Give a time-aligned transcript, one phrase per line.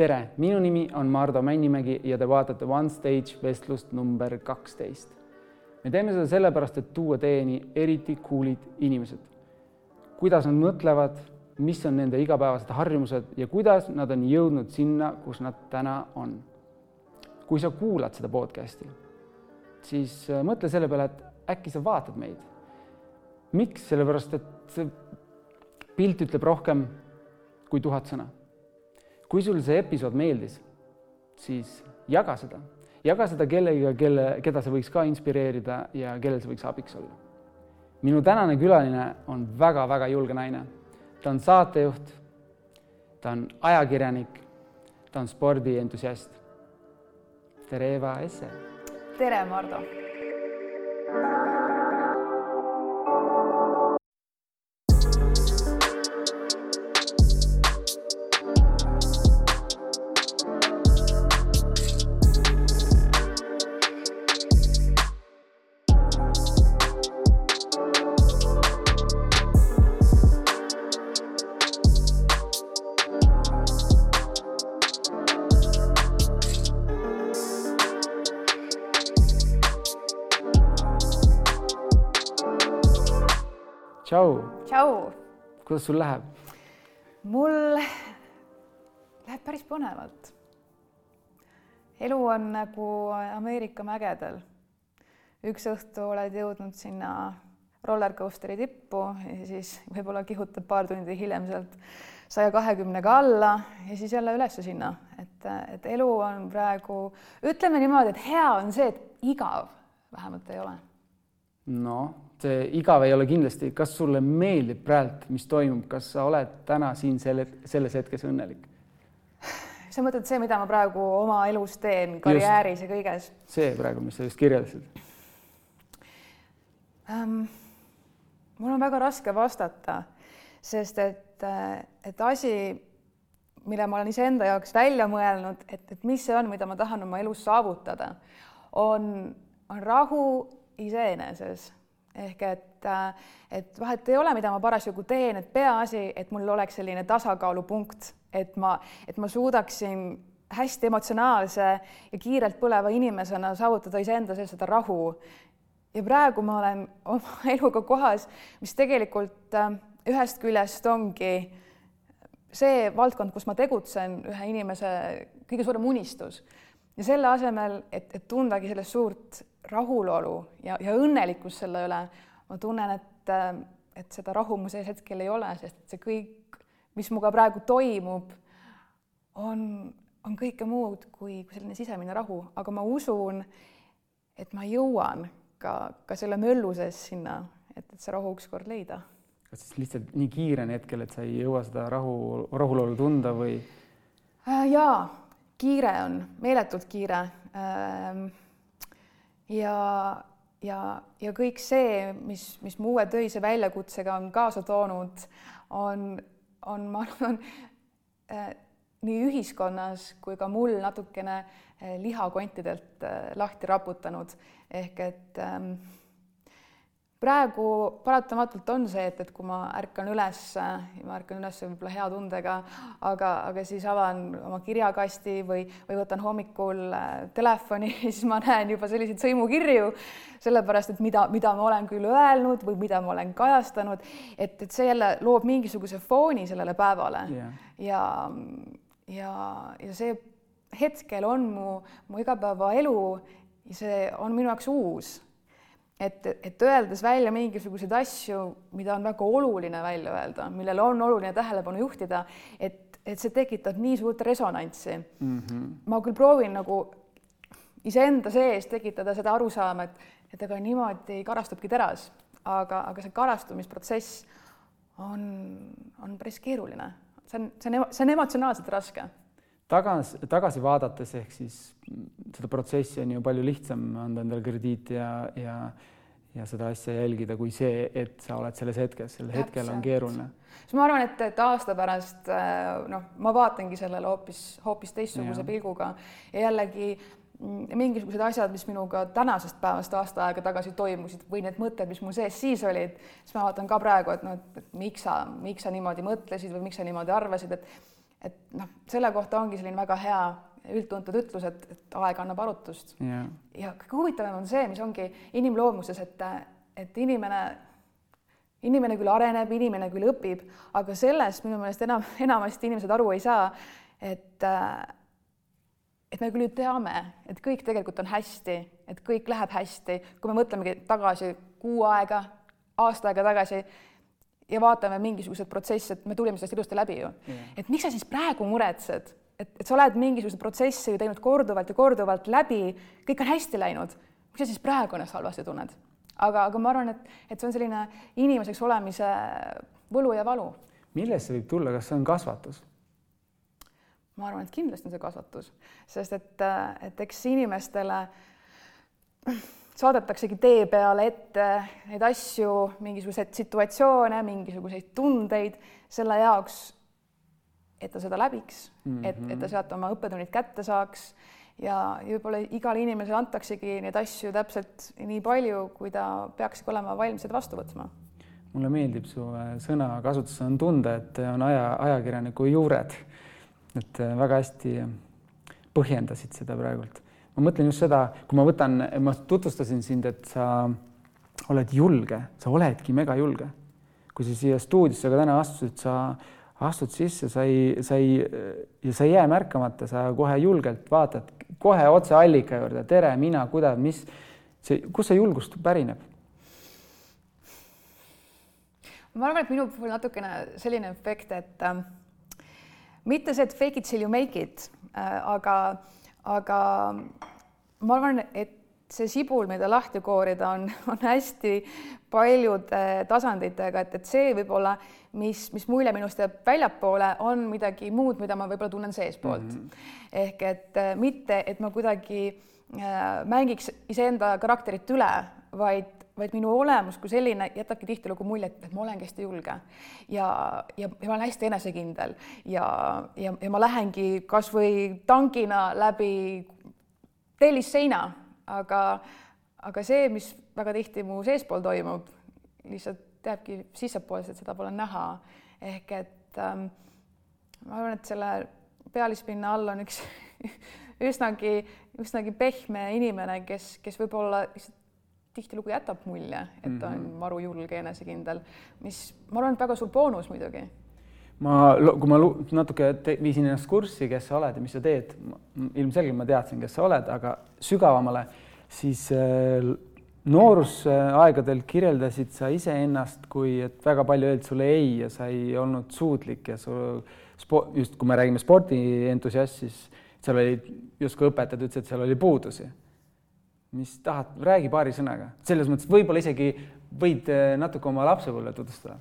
[0.00, 5.12] tere, minu nimi on Mardu Männimägi ja te vaatate One Stage vestlust number kaksteist.
[5.84, 9.20] me teeme seda sellepärast, et tuua teieni eriti cool'id inimesed.
[10.16, 11.20] kuidas nad mõtlevad,
[11.58, 16.38] mis on nende igapäevased harjumused ja kuidas nad on jõudnud sinna, kus nad täna on.
[17.46, 18.88] kui sa kuulad seda podcast'i,
[19.82, 22.40] siis äh, mõtle selle peale, et äkki sa vaatad meid.
[23.52, 24.88] miks, sellepärast et see
[25.96, 26.86] pilt ütleb rohkem
[27.68, 28.39] kui tuhat sõna.
[29.30, 30.58] Kui sul see episood meeldis,
[31.38, 31.78] siis
[32.10, 32.58] jaga seda,
[33.06, 37.14] jaga seda kellegiga, kelle, keda see võiks ka inspireerida ja kellel see võiks abiks olla.
[38.02, 40.64] minu tänane külaline on väga-väga julge naine.
[41.22, 42.12] ta on saatejuht,
[43.20, 44.40] ta on ajakirjanik,
[45.12, 46.30] ta on spordientusiast.
[47.70, 48.50] tere, Eva Esse.
[49.18, 50.09] tere, Mardu
[85.80, 86.22] kuidas sul läheb?
[87.24, 87.54] mul
[89.26, 90.32] läheb päris põnevalt.
[92.00, 92.88] elu on nagu
[93.36, 94.40] Ameerika mägedel.
[95.42, 97.32] üks õhtu oled jõudnud sinna
[97.84, 101.76] rollercoasteri tippu ja siis võib-olla kihutad paar tundi hiljem sealt
[102.28, 108.12] saja kahekümnega alla ja siis jälle üles sinna, et, et elu on praegu, ütleme niimoodi,
[108.12, 109.70] et hea on see, et igav
[110.12, 110.76] vähemalt ei ole.
[111.66, 116.60] noh see igav ei ole kindlasti, kas sulle meeldib praegu, mis toimub, kas sa oled
[116.68, 118.66] täna siin selle, selles hetkes õnnelik?
[119.90, 123.30] sa mõtled see, mida ma praegu oma elus teen, karjääris just, ja kõiges?
[123.50, 125.00] see praegu, mis sa just kirjeldasid
[127.10, 127.42] um,?
[128.60, 130.02] mul on väga raske vastata,
[130.62, 131.44] sest et,
[132.04, 132.52] et asi,
[133.64, 137.06] mille ma olen iseenda jaoks välja mõelnud, et, et mis see on, mida ma tahan
[137.06, 138.12] oma elus saavutada,
[138.76, 139.30] on,
[139.72, 140.24] on rahu
[140.80, 141.70] iseeneses
[142.20, 143.14] ehk et, äh,
[143.50, 148.12] et vahet ei ole, mida ma parasjagu teen, et peaasi, et mul oleks selline tasakaalupunkt,
[148.32, 148.76] et ma,
[149.08, 150.10] et ma suudaksin
[150.50, 151.66] hästi emotsionaalse
[152.12, 155.14] ja kiirelt põleva inimesena saavutada iseenda sees seda rahu.
[155.94, 158.28] ja praegu ma olen oma eluga kohas,
[158.60, 159.72] mis tegelikult äh,
[160.08, 161.34] ühest küljest ongi
[162.52, 164.88] see valdkond, kus ma tegutsen, ühe inimese
[165.50, 166.42] kõige suurem unistus
[166.96, 170.34] ja selle asemel, et, et tundagi sellest suurt rahulolu
[170.64, 172.00] ja, ja õnnelikkus selle üle,
[172.48, 173.32] ma tunnen, et,
[173.96, 176.60] et seda rahu mu sees hetkel ei ole, sest see kõik,
[176.98, 178.32] mis minuga praegu toimub,
[179.40, 179.60] on,
[180.26, 183.44] on kõike muud kui, kui selline sisemine rahu, aga ma usun,
[184.40, 185.26] et ma jõuan
[185.60, 187.40] ka, ka selle möllu sees sinna,
[187.76, 189.00] et, et see rahu ükskord leida.
[189.50, 193.32] kas siis lihtsalt nii kiire on hetkel, et sa ei jõua seda rahu, rahulolu tunda
[193.36, 193.58] või?
[194.48, 195.02] Äh, jaa,
[195.60, 198.28] kiire on, meeletult kiire ähm,
[199.50, 199.76] ja,
[200.62, 200.80] ja,
[201.20, 205.26] ja kõik see, mis, mis mu uue töise väljakutsega on kaasa toonud,
[205.76, 206.12] on,
[206.66, 207.38] on, ma arvan
[208.30, 208.52] äh,,
[209.06, 214.34] nii ühiskonnas kui ka mul natukene äh, lihakontidelt äh, lahti raputanud.
[214.70, 215.72] Ehk et ähm,
[217.20, 217.64] praegu
[218.00, 220.38] paratamatult on see, et, et kui ma ärkan üles,
[221.04, 222.54] ma ärkan üles võib-olla hea tundega,
[223.10, 228.72] aga, aga siis avan oma kirjakasti või, või võtan hommikul äh, telefoni siis ma näen
[228.72, 229.92] juba selliseid sõimukirju,
[230.40, 234.00] sellepärast et mida, mida ma olen küll öelnud või mida ma olen kajastanud,
[234.38, 237.26] et, et see jälle loob mingisuguse fooni sellele päevale.
[237.36, 237.64] Yeah.
[237.84, 238.04] ja,
[239.12, 239.32] ja,
[239.76, 240.16] ja see
[240.80, 243.00] hetkel on mu, mu igapäevaelu
[243.68, 245.18] ja see on minu jaoks uus
[246.00, 248.44] et, et öeldes välja mingisuguseid asju,
[248.78, 252.24] mida on väga oluline välja öelda, millele on oluline tähelepanu juhtida,
[252.60, 255.38] et, et see tekitab nii suurt resonantsi mm.
[255.38, 255.68] -hmm.
[255.86, 256.80] ma küll proovin nagu
[257.84, 260.00] iseenda sees tekitada seda arusaama, et,
[260.32, 262.10] et ega niimoodi karastubki teras,
[262.44, 264.26] aga, aga see karastumisprotsess
[264.98, 265.22] on,
[266.02, 266.92] on päris keeruline,
[267.26, 269.08] see on, see on, see on emotsionaalselt raske
[269.70, 271.56] tagas, tagasi vaadates ehk siis
[272.34, 275.56] seda protsessi on ju palju lihtsam anda endale krediiti ja, ja
[276.34, 280.28] ja seda asja jälgida, kui see, et sa oled selles hetkes, sel hetkel on keeruline.
[280.62, 285.42] siis ma arvan, et, et aasta pärast äh, noh, ma vaatangi sellele hoopis, hoopis teistsuguse
[285.42, 285.46] ja.
[285.48, 285.94] pilguga
[286.32, 291.58] ja jällegi mm, mingisugused asjad, mis minuga tänasest päevast aasta aega tagasi toimusid või need
[291.62, 295.08] mõtted, mis mul sees siis olid, siis ma vaatan ka praegu, et noh, et miks
[295.08, 299.40] sa, miks sa niimoodi mõtlesid või miks sa niimoodi arvasid, et et noh, selle kohta
[299.40, 300.22] ongi selline väga hea
[300.76, 302.94] üldtuntud ütlus, et, et aeg annab arutust.
[303.00, 303.26] Yeah..
[303.58, 305.08] ja kõige huvitavam on see, mis ongi
[305.40, 306.24] inimloomuses, et,
[306.76, 307.42] et inimene,
[308.68, 310.46] inimene küll areneb, inimene küll õpib,
[310.78, 313.50] aga sellest minu meelest enam, enamasti inimesed aru ei saa,
[314.00, 314.48] et
[316.10, 316.94] et me küll ju teame,
[317.30, 318.56] et kõik tegelikult on hästi,
[318.90, 321.30] et kõik läheb hästi, kui me mõtlemegi tagasi
[321.62, 322.24] kuu aega,
[322.82, 323.60] aasta aega tagasi
[324.50, 327.12] ja vaatame mingisuguseid protsesse, et me tulime sellest ilusti läbi ju.
[327.28, 327.52] Yeah..
[327.62, 331.70] et miks sa siis praegu muretsed, et, et sa oled mingisuguseid protsesse ju teinud korduvalt
[331.70, 332.62] ja korduvalt läbi,
[333.08, 333.94] kõik on hästi läinud,
[334.30, 335.72] miks sa siis praegu ennast halvasti tunned?
[336.20, 337.84] aga, aga ma arvan, et, et see on selline
[338.20, 339.06] inimeseks olemise
[339.92, 340.50] võlu ja valu.
[340.98, 342.60] millest see võib tulla, kas see on kasvatus?
[344.20, 345.48] ma arvan, et kindlasti on see kasvatus,
[345.88, 346.44] sest et,
[346.84, 348.02] et eks inimestele
[349.80, 351.46] saadetaksegi tee peale ette
[351.88, 352.52] neid asju,
[352.84, 355.56] mingisuguseid situatsioone, mingisuguseid tundeid
[355.90, 356.60] selle jaoks,
[357.80, 359.06] et ta seda läbiks mm, -hmm.
[359.06, 359.50] et, et ta mhm.
[359.54, 361.14] sealt oma õppetunnid kätte saaks
[361.60, 367.22] ja võib-olla igale inimesele antaksegi neid asju täpselt nii palju, kui ta peakski olema valmis
[367.22, 367.88] seda vastu võtma.
[368.52, 372.92] mulle meeldib su äh, sõnakasutus on tunda, et on aja, ajakirjaniku juured.
[373.76, 374.82] et äh, väga hästi
[375.74, 377.02] põhjendasid seda praegult
[377.36, 380.68] ma mõtlen just seda, kui ma võtan, ma tutvustasin sind, et sa
[381.50, 383.48] oled julge, sa oledki megajulge.
[384.14, 385.92] kui sa siia stuudiosse ka täna astusid, sa
[386.60, 391.30] astud sisse, sa ei, sa ei sa ei jää märkamata, sa kohe julgelt vaatad
[391.60, 394.00] kohe otse allika juurde, tere, mina, kuidas, mis
[394.64, 396.06] see, kust see julgus pärineb?
[399.14, 400.30] ma arvan, et minu puhul natukene
[400.60, 401.82] selline efekt, et äh,
[403.04, 405.56] mitte see, et fake it till you make it äh,, aga
[406.24, 406.60] aga
[407.80, 408.54] ma arvan, et
[408.94, 411.54] see sibul, mida lahti koorida, on, on hästi
[412.10, 414.74] paljude tasanditega, et, et see võib-olla,
[415.20, 419.56] mis, mis mulje minust jääb väljapoole, on midagi muud, mida ma võib-olla tunnen seestpoolt mm.
[419.56, 419.86] -hmm.
[420.24, 425.12] ehk et äh, mitte, et ma kuidagi äh, mängiks iseenda karakterit üle,
[425.52, 429.54] vaid vaid minu olemus kui selline jätabki tihtilugu mulje, et ma olengi hästi julge
[430.08, 430.28] ja,
[430.76, 432.14] ja, ja ma olen hästi enesekindel
[432.44, 432.66] ja,
[433.16, 436.12] ja, ja ma lähengi kasvõi tankina läbi
[437.40, 438.02] tellisseina,
[438.58, 438.82] aga,
[439.68, 442.08] aga see, mis väga tihti mu seespool toimub,
[442.70, 445.06] lihtsalt jääbki sissepoolselt, seda pole näha.
[445.60, 446.66] ehk et ähm,
[447.66, 448.30] ma arvan, et selle
[448.92, 450.00] pealispinna all on üks
[451.10, 451.60] üsnagi,
[452.00, 454.46] üsnagi pehme inimene, kes, kes võib-olla
[455.36, 457.18] tihtilugu jätab mulje, et ta on mhm.
[457.20, 458.42] maru julge, enesekindel,
[458.84, 460.64] mis ma arvan, et väga suur boonus muidugi.
[461.44, 462.18] Ma, kui ma
[462.60, 462.90] natuke
[463.20, 465.14] viisin ennast kurssi, kes sa oled ja mis sa teed,
[465.74, 468.26] ilmselgelt ma teadsin, kes sa oled, aga sügavamale,
[468.80, 469.70] siis äh,
[470.30, 475.90] noorusaegadel kirjeldasid sa iseennast kui, et väga palju öeldi sulle ei ja sa ei olnud
[475.96, 476.74] suutlik ja su
[477.40, 479.80] sport, just kui me räägime spordientusiast, siis
[480.20, 480.68] seal olid
[481.00, 482.68] justkui õpetajad ütlesid, et seal oli puudusi
[483.72, 486.50] mis tahad, räägi paari sõnaga, selles mõttes võib-olla isegi
[487.00, 488.96] võid äh, natuke oma lapsepõlve tutvustada.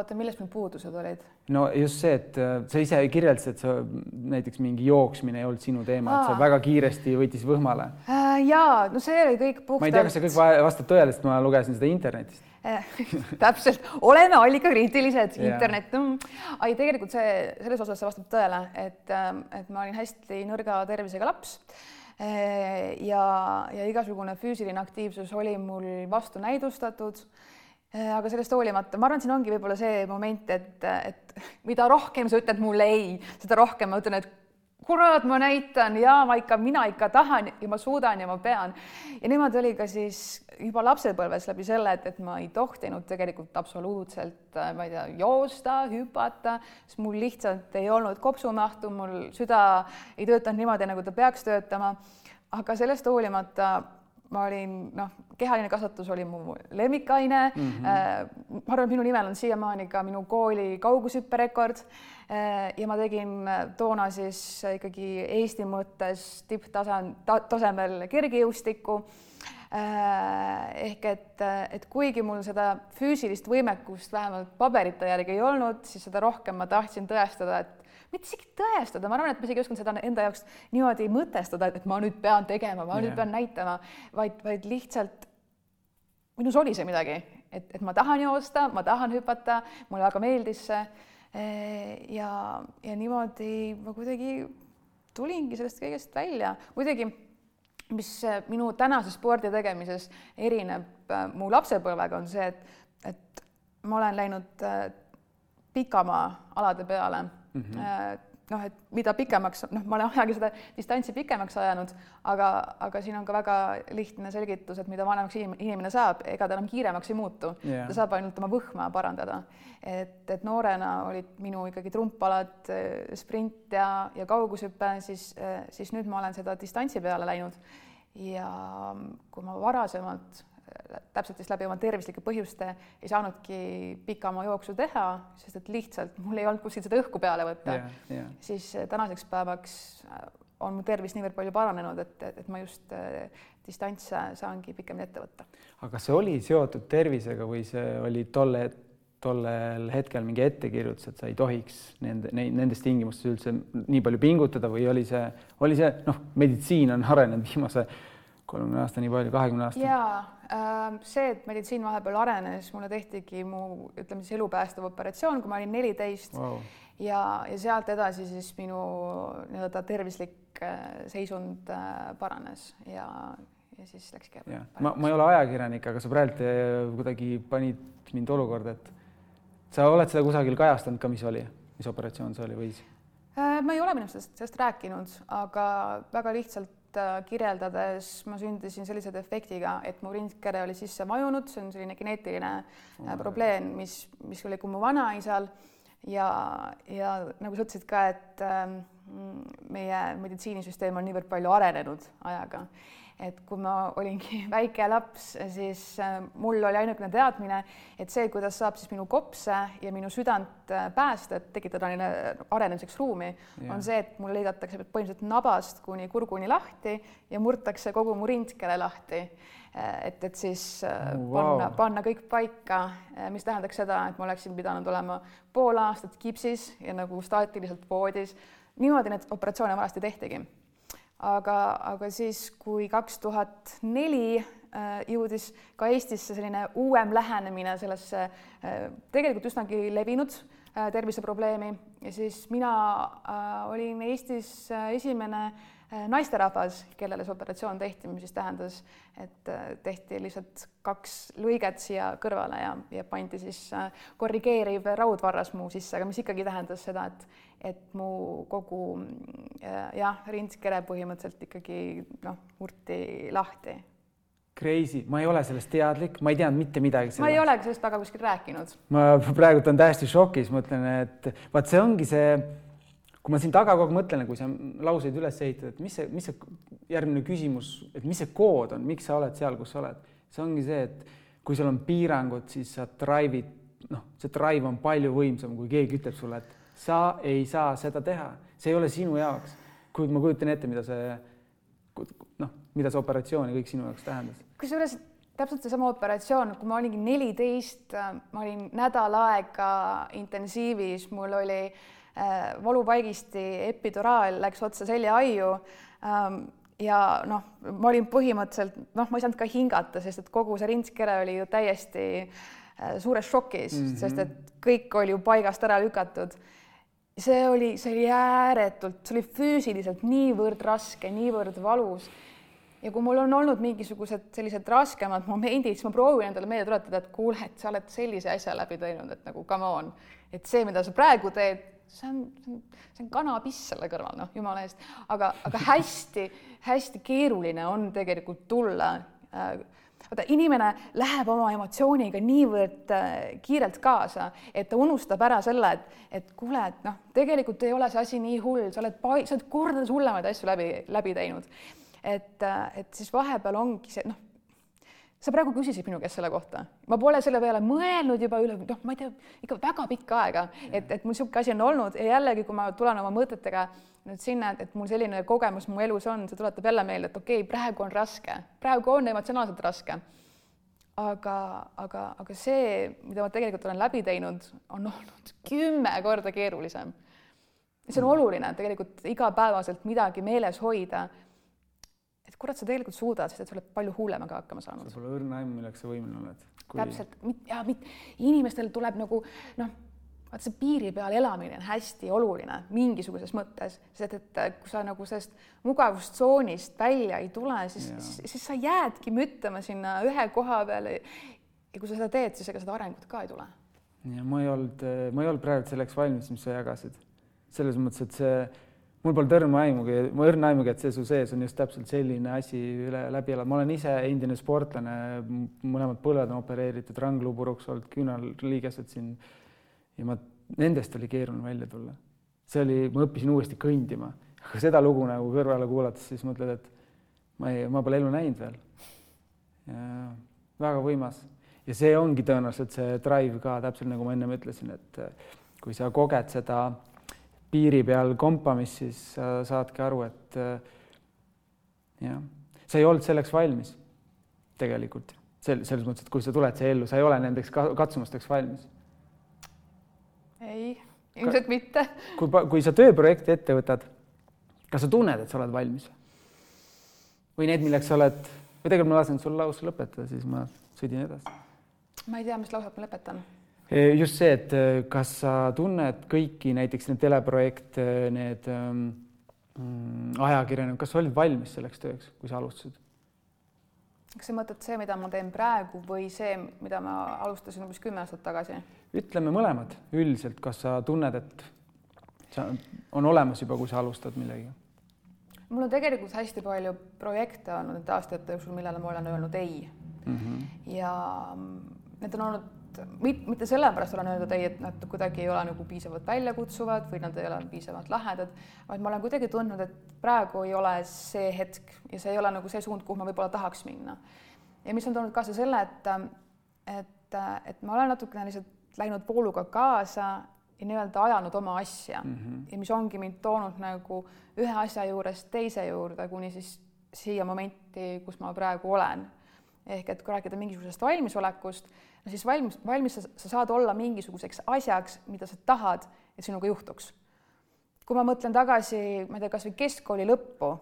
[0.00, 1.22] Oota, millest meil puudused olid?
[1.54, 3.76] no just see, et äh, sa ise kirjeldasid, et sa
[4.34, 8.44] näiteks mingi jooksmine ei olnud sinu teema, et sa väga kiiresti võitis võhmale äh,.
[8.48, 9.84] ja no see oli kõik puhtalt.
[9.84, 12.52] ma ei tea, kas see kõik vastab tõele, sest ma lugesin seda internetist
[13.44, 16.38] täpselt, oleme allikakriitilised, internet mm..
[16.64, 20.80] ei, tegelikult see, selles osas see vastab tõele, et, ähm, et ma olin hästi nõrga
[20.88, 21.58] tervisega laps
[22.20, 27.18] Äh, ja, ja igasugune füüsiline aktiivsus oli mul vastunäidustatud.
[27.94, 31.34] Äh, aga sellest hoolimata, ma arvan, siin ongi võib-olla see moment, et, et
[31.68, 34.26] mida rohkem sa ütled mulle ei, seda rohkem ma ütlen, et
[34.84, 38.74] kurat, ma näitan ja ma ikka, mina ikka tahan ja ma suudan ja ma pean.
[39.22, 43.56] ja niimoodi oli ka siis juba lapsepõlves läbi selle, et, et ma ei tohtinud tegelikult
[43.62, 46.58] absoluutselt, ma ei tea, joosta, hüpata,
[46.88, 49.60] sest mul lihtsalt ei olnud kopsumahtu, mul süda
[50.18, 51.94] ei töötanud niimoodi, nagu ta peaks töötama.
[52.58, 53.84] aga sellest hoolimata
[54.32, 57.70] ma olin, noh, kehaline kasvatus oli mu lemmikaine mm.
[57.70, 58.62] -hmm.
[58.66, 61.84] ma arvan, et minu nimel on siiamaani ka minu kooli kaugushüpperekord.
[62.30, 63.44] Äh, ja ma tegin
[63.76, 69.04] toona siis ikkagi Eesti mõttes tipptasand ta,, tasemel kergejõustikku.
[69.74, 76.04] Äh, ehk et, et kuigi mul seda füüsilist võimekust vähemalt paberite järgi ei olnud, siis
[76.04, 79.78] seda rohkem ma tahtsin tõestada, et mitte isegi tõestada, ma arvan, et ma isegi oskan
[79.78, 80.44] seda enda jaoks
[80.74, 83.06] niimoodi mõtestada, et ma nüüd pean tegema, ma yeah.
[83.06, 83.78] nüüd pean näitama,
[84.16, 85.28] vaid, vaid lihtsalt
[86.36, 87.18] minus oli see midagi,
[87.52, 90.86] et, et ma tahan joosta, ma tahan hüpata, mulle väga meeldis see.
[92.14, 92.28] ja,
[92.82, 94.44] ja niimoodi ma kuidagi
[95.14, 97.08] tulingi sellest kõigest välja, muidugi
[97.94, 98.10] mis
[98.48, 100.08] minu tänases spordi tegemises
[100.38, 102.62] erineb äh, mu lapsepõlvega, on see, et,
[103.10, 103.44] et
[103.84, 104.64] ma olen läinud
[105.74, 107.62] pikamaa alade peale mm.
[107.62, 108.18] -hmm.
[108.50, 111.94] noh, et mida pikemaks, noh, ma olen ajaga seda distantsi pikemaks ajanud,
[112.24, 112.48] aga,
[112.86, 113.56] aga siin on ka väga
[113.96, 117.94] lihtne selgitus, et mida vanemaks inimene saab, ega ta enam kiiremaks ei muutu yeah., ta
[117.94, 119.42] saab ainult oma võhma parandada.
[119.82, 122.70] et, et noorena olid minu ikkagi trumpalad,
[123.14, 125.34] sprint ja, ja kaugushüpe, siis,
[125.70, 127.56] siis nüüd ma olen seda distantsi peale läinud
[128.14, 128.48] ja
[129.30, 130.44] kui ma varasemalt
[131.14, 132.70] täpselt siis läbi oma tervislike põhjuste
[133.02, 133.58] ei saanudki
[134.06, 135.06] pikama jooksu teha,
[135.40, 137.98] sest et lihtsalt mul ei olnud kuskilt seda õhku peale võtta yeah,.
[138.10, 138.30] Yeah.
[138.44, 139.76] siis eh, tänaseks päevaks
[140.08, 140.24] äh,
[140.64, 143.28] on mu tervis niivõrd palju paranenud, et, et ma just äh,
[143.64, 145.46] distantse saangi pikemini ette võtta.
[145.80, 148.64] aga kas see oli seotud tervisega või see oli tolle,
[149.24, 153.54] tollel hetkel mingi ettekirjutus, et sa ei tohiks nende, nendes tingimustes üldse
[153.84, 155.24] nii palju pingutada või oli see,
[155.64, 157.86] oli see, noh, meditsiin on arenenud viimase
[158.54, 159.82] kolmekümne aasta nii palju, kahekümne aasta?
[159.82, 165.52] jaa äh,, see, et meditsiin vahepeal arenes, mulle tehtigi mu, ütleme siis elupäästev operatsioon, kui
[165.52, 166.60] ma olin neliteist wow.
[167.02, 167.20] ja,
[167.50, 168.78] ja sealt edasi siis minu
[169.50, 173.08] nii-öelda tervislik äh, seisund äh, paranes ja,
[173.78, 174.44] ja siis läkski.
[174.80, 178.90] ma, ma ei ole ajakirjanik, aga sa praegu äh, kuidagi panid mind olukorda, et
[179.74, 181.42] sa oled seda kusagil kajastanud ka, mis oli,
[181.78, 182.70] mis operatsioon see oli või?
[183.34, 185.66] Äh, ma ei ole minu arust sellest, rääkinud, aga
[186.14, 186.70] väga lihtsalt
[187.28, 192.54] kirjeldades ma sündisin sellise defektiga, et mu rindkere oli sisse vajunud, see on selline geneetiline
[193.04, 195.48] oh, probleem, mis, mis oli ka mu vanaisal.
[196.08, 196.26] Ja,
[196.90, 198.74] ja nagu sa ütlesid ka, et äh,
[199.72, 202.66] meie meditsiinisüsteem on niivõrd palju arenenud ajaga
[203.22, 207.60] et kui ma olingi väike laps, siis äh, mul oli ainukene teadmine,
[208.00, 212.08] et see, kuidas saab siis minu kopse ja minu südant äh, päästa, et tekitada neile
[212.50, 213.30] arenemiseks ruumi,
[213.68, 216.96] on see, et mul lõigatakse põhimõtteliselt nabast kuni kurguni lahti
[217.30, 219.22] ja murtakse kogu mu rindkere lahti.
[219.74, 221.38] Äh, et, et siis oh, wow.
[221.38, 222.82] panna, panna kõik paika,
[223.34, 225.20] mis tähendaks seda, et ma oleksin pidanud olema
[225.54, 228.34] pool aastat kipsis ja nagu staatiliselt voodis.
[228.78, 230.42] niimoodi neid operatsioone vanasti tehtigi
[231.22, 231.58] aga,
[231.94, 238.88] aga siis, kui kaks tuhat neli äh, jõudis ka Eestisse selline uuem lähenemine sellesse äh,
[239.14, 241.72] tegelikult üsnagi levinud äh, terviseprobleemi.
[242.04, 242.72] Ja siis mina
[243.70, 245.52] olin Eestis esimene
[246.10, 248.80] naisterahvas, kellele see operatsioon tehti, mis siis tähendas,
[249.20, 249.50] et
[249.84, 253.60] tehti lihtsalt kaks lõiget siia kõrvale ja, ja pandi siis
[254.18, 258.82] korrigeeriv raudvarras mu sisse, aga mis ikkagi tähendas seda, et et mu kogu
[259.62, 261.78] äh, jah, rindskere põhimõtteliselt ikkagi
[262.24, 263.76] noh, murti lahti.
[264.54, 267.16] Crazy, ma ei ole sellest teadlik, ma ei teadnud mitte midagi.
[267.18, 268.76] ma ei olegi sellest väga kuskil rääkinud.
[268.94, 272.36] ma praegult olen täiesti šokis, mõtlen, et vaat see ongi see,
[273.18, 274.46] kui ma siin taga kogu aeg mõtlen, kui sa
[274.86, 276.38] lauseid üles ehitad, et mis see, mis see
[276.92, 280.44] järgmine küsimus, et mis see kood on, miks sa oled seal, kus sa oled, see
[280.44, 283.48] ongi see, et kui sul on piirangud, siis sa drive'id,
[283.90, 288.02] noh, see drive on palju võimsam, kui keegi ütleb sulle, et sa ei saa seda
[288.02, 289.56] teha, see ei ole sinu jaoks.
[289.94, 291.16] kuid ma kujutan ette, mida see
[292.42, 294.40] noh, mida see operatsioon ja kõik sinu jaoks tähendas.
[294.60, 294.96] kusjuures
[295.36, 297.94] täpselt seesama operatsioon, kui ma olingi neliteist,
[298.32, 299.70] ma olin nädal aega
[300.18, 306.44] intensiivis, mul oli äh, valupaigisti epiduraal läks otse seljaaiu ähm,
[306.82, 306.98] ja
[307.30, 311.20] noh, ma olin põhimõtteliselt noh, ma ei saanud ka hingata, sest et kogu see rindskere
[311.24, 314.02] oli ju täiesti äh, suures šokis mm, -hmm.
[314.02, 316.34] sest et kõik oli ju paigast ära lükatud
[317.18, 322.08] see oli, see oli ääretult, see oli füüsiliselt niivõrd raske, niivõrd valus.
[322.82, 326.98] ja kui mul on olnud mingisugused sellised raskemad momendid, siis ma proovin endale meelde tuletada,
[326.98, 329.92] et kuule, et sa oled sellise asja läbi teinud, et nagu come on,
[330.32, 332.18] et see, mida sa praegu teed, see on,
[332.92, 338.90] see on kanapiss selle kõrval, noh, jumala eest, aga, aga hästi-hästi keeruline on tegelikult tulla
[339.32, 339.54] äh,
[340.10, 340.70] vaata, inimene
[341.00, 346.60] läheb oma emotsiooniga niivõrd äh, kiirelt kaasa, et ta unustab ära selle, et, et kuule,
[346.68, 350.28] et noh, tegelikult ei ole see asi nii hull, sa oled, sa oled kordades hullemaid
[350.30, 351.48] asju läbi, läbi teinud.
[352.04, 354.20] et, äh, et siis vahepeal ongi see, noh,
[355.24, 358.80] sa praegu küsisid minu käest selle kohta, ma pole selle peale mõelnud juba üle, noh,
[358.84, 359.10] ma ei tea,
[359.46, 362.68] ikka väga pikka aega, et, et mul niisugune asi on olnud ja jällegi, kui ma
[362.76, 363.68] tulen oma mõtetega
[364.04, 367.40] nüüd sinna, et, mul selline kogemus mu elus on, see tuletab jälle meelde, et okei
[367.40, 370.00] okay,, praegu on raske, praegu on emotsionaalselt raske.
[370.96, 371.36] aga,
[371.82, 376.92] aga, aga see, mida ma tegelikult olen läbi teinud, on olnud kümme korda keerulisem.
[377.88, 381.08] see on oluline tegelikult igapäevaselt midagi meeles hoida.
[382.34, 384.90] Et kurat, sa tegelikult suudad, sest et sa oled palju hullemaga hakkama saanud.
[384.90, 386.80] sul pole õrna aimu, milleks sa võimeline oled Kui....
[386.80, 387.16] täpselt,
[387.48, 387.82] ja mit,
[388.18, 389.22] inimestel tuleb nagu
[389.62, 389.80] noh
[390.34, 395.06] vaat see piiri peal elamine on hästi oluline mingisuguses mõttes, sest et kui sa nagu
[395.06, 395.34] sellest
[395.66, 400.98] mugavustsoonist välja ei tule, siis, siis, siis sa jäädki müttama sinna ühe koha peale.
[401.70, 403.46] ja kui sa seda teed, siis ega seda arengut ka ei tule.
[404.16, 406.98] ja ma ei olnud, ma ei olnud praegu selleks valmis, mis sa jagasid.
[407.54, 408.36] selles mõttes, et see,
[409.04, 412.58] mul pole õrna aimugi, õrna aimugi, et see su sees on just täpselt selline asi
[412.86, 414.94] üle läbi elada, ma olen ise endine sportlane,
[415.60, 419.10] mõlemad põlved on opereeritud, rangluu puruks olnud, küünarliigesed siin
[419.98, 420.16] ja ma,
[420.56, 421.92] nendest oli keeruline välja tulla.
[422.48, 424.08] see oli, ma õppisin uuesti kõndima,
[424.40, 426.66] aga seda lugu nagu kõrvale kuulates, siis mõtled, et
[427.40, 428.58] ma ei, ma pole elu näinud veel.
[430.64, 431.20] väga võimas
[431.66, 435.00] ja see ongi tõenäoliselt see drive ka täpselt nagu ma ennem ütlesin, et
[435.60, 436.66] kui sa koged seda
[437.54, 440.38] piiri peal kompamist, siis sa saadki aru, et
[442.02, 442.22] jah,
[442.66, 443.76] sa ei olnud selleks valmis
[444.58, 448.28] tegelikult sel-, selles mõttes, et kui sa tuled siia ellu, sa ei ole nendeks katsumusteks
[448.30, 448.64] valmis.
[450.44, 450.74] ei,
[451.20, 451.86] ilmselt mitte.
[452.18, 453.86] kui, kui sa tööprojekti ette võtad,
[454.72, 455.88] kas sa tunned, et sa oled valmis?
[457.38, 458.18] või need, milleks sa oled,
[458.62, 460.44] või tegelikult ma lasen sul lause lõpetada, siis ma
[460.78, 461.38] sõidin edasi.
[462.06, 463.22] ma ei tea, mis lauset ma lõpetan
[463.74, 468.86] just see, et eh, kas sa tunned kõiki näiteks neid teleprojekte, need ähm,
[470.18, 472.80] ajakirjanikud, kas sa olid valmis selleks tööks, kui sa alustasid?
[474.14, 478.04] kas sa mõtled see, mida ma teen praegu või see, mida ma alustasin umbes kümme
[478.04, 478.60] aastat tagasi?
[478.94, 481.46] ütleme mõlemad üldiselt, kas sa tunned, et
[482.34, 482.44] see
[482.94, 484.52] on olemas juba, kui sa alustad millegagi?
[485.48, 489.64] mul on tegelikult hästi palju projekte olnud nende aastate jooksul, millele ma olen öelnud ei
[490.06, 490.18] mm.
[490.18, 490.44] -hmm.
[490.78, 490.92] ja
[492.00, 495.64] need on olnud et mitte sellepärast olen öeldud ei, et nad kuidagi ei ole nagu
[495.68, 498.32] piisavalt väljakutsuvad või nad ei ole piisavalt lahedad,
[498.68, 502.30] vaid ma olen kuidagi tundnud, et praegu ei ole see hetk ja see ei ole
[502.30, 503.96] nagu see suund, kuhu ma võib-olla tahaks minna.
[504.64, 505.88] ja mis on toonud kaasa selle, et,
[506.78, 510.06] et, et ma olen natukene lihtsalt läinud vooluga kaasa
[510.60, 512.52] ja nii-öelda ajanud oma asja mm -hmm.
[512.52, 514.04] ja mis ongi mind toonud nagu
[514.36, 516.60] ühe asja juurest teise juurde, kuni siis
[516.94, 519.10] siia momenti, kus ma praegu olen.
[519.66, 521.68] ehk et kui rääkida mingisugusest valmisolekust
[522.04, 526.50] no siis valmis, valmis sa, sa saad olla mingisuguseks asjaks, mida sa tahad, et sinuga
[526.50, 526.92] juhtuks.
[527.84, 530.54] kui ma mõtlen tagasi, ma ei tea, kasvõi keskkooli lõppu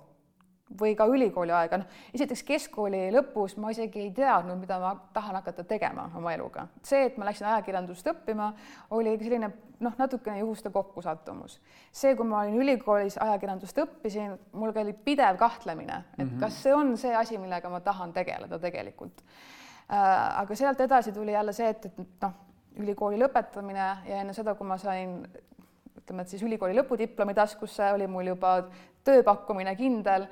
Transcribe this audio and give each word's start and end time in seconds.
või 0.81 0.95
ka 0.97 1.07
ülikooli 1.07 1.53
aega, 1.55 1.79
noh, 1.83 1.99
esiteks 2.15 2.43
keskkooli 2.49 3.03
lõpus 3.15 3.55
ma 3.61 3.71
isegi 3.71 4.07
ei 4.07 4.11
teadnud, 4.17 4.59
mida 4.59 4.79
ma 4.83 4.95
tahan 5.15 5.37
hakata 5.39 5.65
tegema 5.69 6.09
oma 6.19 6.33
eluga. 6.35 6.67
see, 6.83 7.05
et 7.07 7.19
ma 7.19 7.29
läksin 7.29 7.47
ajakirjandust 7.47 8.09
õppima, 8.15 8.53
oli 8.91 9.15
selline 9.21 9.53
noh, 9.81 9.95
natukene 9.99 10.41
juhuste 10.41 10.71
kokkusattumus. 10.71 11.61
see, 11.93 12.17
kui 12.17 12.27
ma 12.27 12.41
olin 12.43 12.61
ülikoolis 12.63 13.19
ajakirjandust 13.19 13.79
õppisin, 13.85 14.39
mul 14.53 14.75
oli 14.75 14.93
pidev 14.93 15.37
kahtlemine, 15.37 16.05
et 16.19 16.25
mm 16.25 16.31
-hmm. 16.31 16.41
kas 16.41 16.63
see 16.63 16.75
on 16.75 16.97
see 16.97 17.15
asi, 17.15 17.39
millega 17.39 17.69
ma 17.69 17.81
tahan 17.81 18.13
tegeleda 18.13 18.59
tegelikult 18.59 19.23
aga 19.93 20.57
sealt 20.57 20.81
edasi 20.81 21.13
tuli 21.13 21.33
jälle 21.33 21.53
see, 21.53 21.69
et, 21.69 21.87
et 21.87 22.23
noh, 22.23 22.37
ülikooli 22.81 23.19
lõpetamine 23.21 23.89
ja 24.09 24.21
enne 24.23 24.33
seda, 24.37 24.55
kui 24.57 24.67
ma 24.67 24.79
sain 24.81 25.19
ütleme, 25.99 26.25
et 26.25 26.33
siis 26.33 26.43
ülikooli 26.43 26.77
lõpudiplomi 26.79 27.35
taskusse 27.37 27.93
oli 27.95 28.09
mul 28.11 28.33
juba 28.33 28.55
tööpakkumine 29.05 29.75
kindel. 29.77 30.27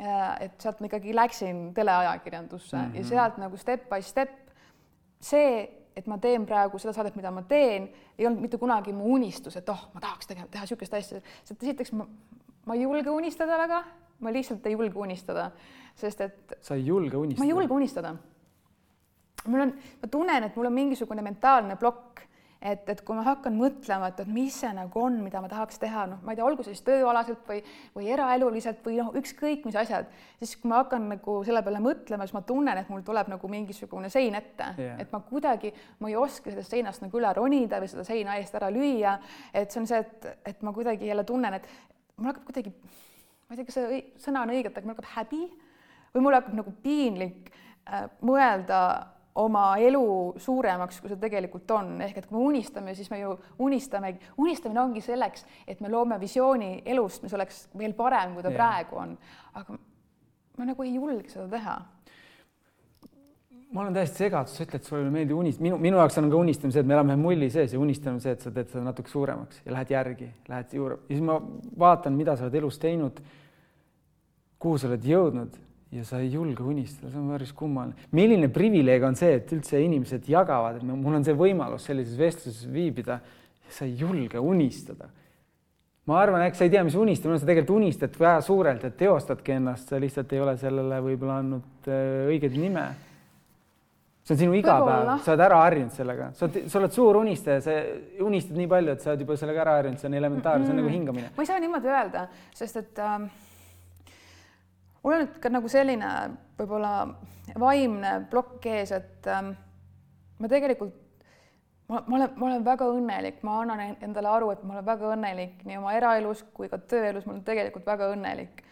Äh, 0.00 0.46
et 0.46 0.62
sealt 0.62 0.80
ma 0.80 0.88
ikkagi 0.88 1.12
läksin 1.16 1.74
teleajakirjandusse 1.76 2.76
mm 2.76 2.82
-hmm. 2.82 2.94
ja 2.94 3.00
mhm. 3.00 3.08
sealt 3.08 3.36
nagu 3.38 3.56
step 3.56 3.88
by 3.90 4.02
step 4.02 4.30
see, 5.20 5.68
et 5.96 6.06
ma 6.06 6.18
teen 6.18 6.46
praegu 6.46 6.78
seda 6.78 6.92
saadet, 6.92 7.16
mida 7.16 7.30
ma 7.30 7.42
teen, 7.42 7.90
ei 8.18 8.26
olnud 8.26 8.40
mitte 8.40 8.58
kunagi 8.58 8.92
mu 8.92 9.14
unistus, 9.14 9.56
et 9.56 9.68
oh, 9.68 9.90
ma 9.94 10.00
tahaks 10.00 10.26
teha, 10.26 10.46
teha 10.50 10.64
niisugust 10.64 10.94
asja, 10.94 11.20
sest 11.44 11.62
esiteks 11.62 11.92
ma, 11.92 12.06
ma 12.66 12.74
ei 12.74 12.82
julge 12.82 13.10
unistada 13.10 13.58
väga, 13.58 13.84
ma 14.20 14.32
lihtsalt 14.32 14.66
ei 14.66 14.72
julge 14.72 14.98
unistada, 14.98 15.50
sest 15.94 16.20
et. 16.20 16.56
sa 16.60 16.74
ei 16.74 16.86
julge 16.86 17.16
unistada? 17.16 17.44
ma 17.44 17.44
ei 17.44 17.50
julge 17.50 17.74
unistada 17.74 18.14
mul 19.46 19.66
on, 19.66 19.76
ma 20.02 20.10
tunnen, 20.10 20.48
et 20.48 20.56
mul 20.56 20.68
on 20.68 20.76
mingisugune 20.76 21.22
mentaalne 21.24 21.76
plokk, 21.80 22.26
et, 22.60 22.82
et 22.92 23.00
kui 23.06 23.16
ma 23.16 23.22
hakkan 23.24 23.54
mõtlema, 23.56 24.10
et, 24.10 24.18
et 24.20 24.30
mis 24.30 24.52
see 24.52 24.70
nagu 24.76 25.00
on, 25.00 25.16
mida 25.24 25.40
ma 25.40 25.48
tahaks 25.48 25.80
teha, 25.80 26.04
noh, 26.10 26.20
ma 26.24 26.34
ei 26.34 26.38
tea, 26.38 26.44
olgu 26.44 26.64
siis 26.66 26.82
tööalaselt 26.84 27.46
või, 27.48 27.60
või 27.94 28.10
eraeluliselt 28.12 28.82
või 28.84 28.98
noh, 29.00 29.12
ükskõik 29.16 29.64
mis 29.64 29.78
asjad, 29.80 30.10
siis 30.42 30.52
kui 30.60 30.68
ma 30.68 30.82
hakkan 30.82 31.06
nagu 31.14 31.38
selle 31.46 31.62
peale 31.64 31.80
mõtlema, 31.84 32.26
siis 32.28 32.36
ma 32.36 32.42
tunnen, 32.46 32.82
et 32.82 32.90
mul 32.92 33.04
tuleb 33.06 33.30
nagu 33.32 33.50
mingisugune 33.52 34.10
sein 34.12 34.36
ette 34.38 34.72
yeah., 34.76 34.98
et 35.00 35.12
ma 35.14 35.22
kuidagi, 35.24 35.72
ma 36.04 36.10
ei 36.12 36.18
oska 36.20 36.52
sellest 36.52 36.76
seinast 36.76 37.04
nagu 37.04 37.20
üle 37.20 37.30
ronida 37.36 37.80
või 37.80 37.88
seda 37.92 38.04
seina 38.08 38.36
eest 38.40 38.58
ära 38.60 38.68
lüüa. 38.74 39.16
et 39.54 39.72
see 39.72 39.80
on 39.80 39.88
see, 39.88 40.02
et, 40.04 40.28
et 40.52 40.66
ma 40.66 40.74
kuidagi 40.76 41.08
jälle 41.08 41.24
tunnen, 41.24 41.56
et 41.56 41.70
mul 42.18 42.34
hakkab 42.34 42.50
kuidagi, 42.50 42.74
ma 43.48 43.56
ei 43.56 43.62
tea, 43.62 43.70
kas 43.70 43.80
see 43.80 44.02
sõna 44.20 44.44
on 44.44 44.52
õige, 44.52 44.68
aga 44.68 44.84
mul 44.84 44.98
hakkab 44.98 45.14
häbi 45.14 45.46
või 46.12 46.26
mul 46.26 46.36
hakkab 46.36 46.60
nagu 46.60 46.76
piinlik 46.84 47.48
äh, 47.88 48.04
mõelda 48.20 48.82
oma 49.40 49.64
elu 49.80 50.04
suuremaks, 50.40 51.00
kui 51.00 51.12
see 51.12 51.20
tegelikult 51.20 51.70
on, 51.76 51.92
ehk 52.04 52.20
et 52.20 52.26
kui 52.28 52.38
me 52.38 52.46
unistame, 52.50 52.94
siis 52.98 53.10
me 53.12 53.20
ju 53.22 53.34
unistame, 53.66 54.14
unistamine 54.40 54.82
ongi 54.82 55.02
selleks, 55.04 55.46
et 55.66 55.80
me 55.80 55.90
loome 55.92 56.18
visiooni 56.20 56.82
elust, 56.84 57.24
mis 57.24 57.36
oleks 57.36 57.64
veel 57.78 57.94
parem, 57.98 58.36
kui 58.36 58.44
ta 58.44 58.52
yeah. 58.52 58.58
praegu 58.58 59.00
on. 59.04 59.16
aga 59.60 59.78
ma 60.58 60.68
nagu 60.68 60.84
ei 60.84 60.94
julge 60.94 61.32
seda 61.32 61.48
teha. 61.48 61.78
ma 63.70 63.84
olen 63.84 63.94
täiesti 63.94 64.24
segaduses, 64.24 64.58
sa 64.58 64.66
ütled, 64.66 64.82
sulle 64.82 65.04
ei 65.06 65.12
meeldi 65.14 65.34
unistada, 65.36 65.62
minu, 65.68 65.76
minu 65.78 65.98
jaoks 66.00 66.18
on 66.18 66.30
ka 66.30 66.38
unistamine 66.42 66.74
see, 66.74 66.82
et 66.82 66.88
me 66.90 66.96
elame 66.96 67.16
mulli 67.16 67.48
sees 67.54 67.74
ja 67.74 67.80
unistamine 67.80 68.22
see, 68.22 68.34
et 68.34 68.42
sa 68.42 68.50
teed 68.54 68.72
seda 68.72 68.82
natuke 68.82 69.12
suuremaks 69.12 69.62
ja 69.62 69.74
lähed 69.76 69.92
järgi, 69.94 70.30
lähed 70.50 70.74
juurde 70.74 70.98
ja 71.04 71.14
siis 71.14 71.22
ma 71.28 71.36
vaatan, 71.84 72.16
mida 72.18 72.34
sa 72.36 72.48
oled 72.48 72.58
elus 72.58 72.80
teinud, 72.82 73.22
kuhu 74.60 74.80
sa 74.80 74.90
oled 74.90 75.06
jõudnud 75.06 75.60
ja 75.90 76.04
sa 76.06 76.20
ei 76.22 76.30
julge 76.30 76.62
unistada, 76.62 77.10
see 77.10 77.18
on 77.18 77.30
päris 77.32 77.52
kummaline. 77.56 78.08
milline 78.14 78.48
privileeg 78.54 79.02
on 79.06 79.16
see, 79.18 79.32
et 79.40 79.54
üldse 79.54 79.80
inimesed 79.82 80.28
jagavad, 80.30 80.78
et 80.78 80.86
mul 80.86 81.18
on 81.18 81.26
see 81.26 81.34
võimalus 81.36 81.88
sellises 81.90 82.18
vestluses 82.18 82.68
viibida 82.70 83.18
ja 83.18 83.74
sa 83.74 83.88
ei 83.88 83.96
julge 83.98 84.38
unistada. 84.38 85.10
ma 86.06 86.20
arvan, 86.22 86.42
eks 86.46 86.62
sa 86.62 86.66
ei 86.66 86.72
tea, 86.72 86.84
mis 86.86 86.96
unistamine 86.98 87.36
on, 87.36 87.42
sa 87.42 87.48
tegelikult 87.50 87.82
unistad 87.82 88.16
väga 88.18 88.40
suurelt, 88.42 88.86
et 88.86 88.96
teostadki 88.98 89.54
ennast, 89.58 89.90
sa 89.90 89.98
lihtsalt 90.02 90.32
ei 90.34 90.40
ole 90.42 90.56
sellele 90.58 91.02
võib-olla 91.04 91.40
andnud 91.42 91.90
äh, 91.90 92.30
õiget 92.30 92.54
nime. 92.54 92.86
see 94.22 94.36
on 94.36 94.42
sinu 94.44 94.54
igapäev, 94.54 95.12
sa 95.24 95.34
oled 95.34 95.46
ära 95.48 95.60
harjunud 95.64 95.94
sellega, 95.96 96.32
sa 96.38 96.46
oled, 96.46 96.70
sa 96.70 96.78
oled 96.78 96.94
suur 96.94 97.18
unistaja, 97.18 97.66
sa 97.66 97.78
unistad 98.22 98.62
nii 98.62 98.70
palju, 98.70 98.94
et 98.94 99.02
sa 99.02 99.10
oled 99.10 99.26
juba 99.26 99.42
sellega 99.42 99.66
ära 99.66 99.78
harjunud, 99.80 99.98
see 99.98 100.10
on 100.10 100.18
elementaarne 100.22 100.62
mm, 100.62 100.70
-hmm. 100.70 100.70
see 100.70 100.78
on 100.78 100.84
nagu 100.86 100.98
hingamine. 100.98 101.30
ma 101.34 101.42
ei 101.42 101.50
saa 101.50 101.62
niimoodi 101.66 101.96
öelda, 101.98 102.28
sest 102.54 102.84
et 102.84 102.98
äh 102.98 103.30
mul 105.02 105.16
on 105.16 105.22
nüüd 105.24 105.38
ka 105.42 105.52
nagu 105.52 105.70
selline 105.72 106.10
võib-olla 106.58 106.94
vaimne 107.60 108.14
plokk 108.30 108.66
ees, 108.70 108.92
et 108.94 109.28
ähm, 109.30 109.54
ma 110.38 110.50
tegelikult, 110.50 110.96
ma, 111.88 112.02
ma 112.06 112.18
olen, 112.18 112.34
ma 112.36 112.48
olen 112.50 112.66
väga 112.66 112.88
õnnelik, 112.94 113.40
ma 113.46 113.60
annan 113.62 113.96
endale 113.96 114.30
aru, 114.30 114.52
et 114.54 114.62
ma 114.64 114.76
olen 114.76 114.86
väga 114.86 115.14
õnnelik 115.16 115.64
nii 115.66 115.80
oma 115.80 115.94
eraelus 115.96 116.44
kui 116.56 116.70
ka 116.72 116.78
tööelus, 116.90 117.26
ma 117.26 117.34
olen 117.36 117.46
tegelikult 117.48 117.88
väga 117.88 118.10
õnnelik. 118.14 118.62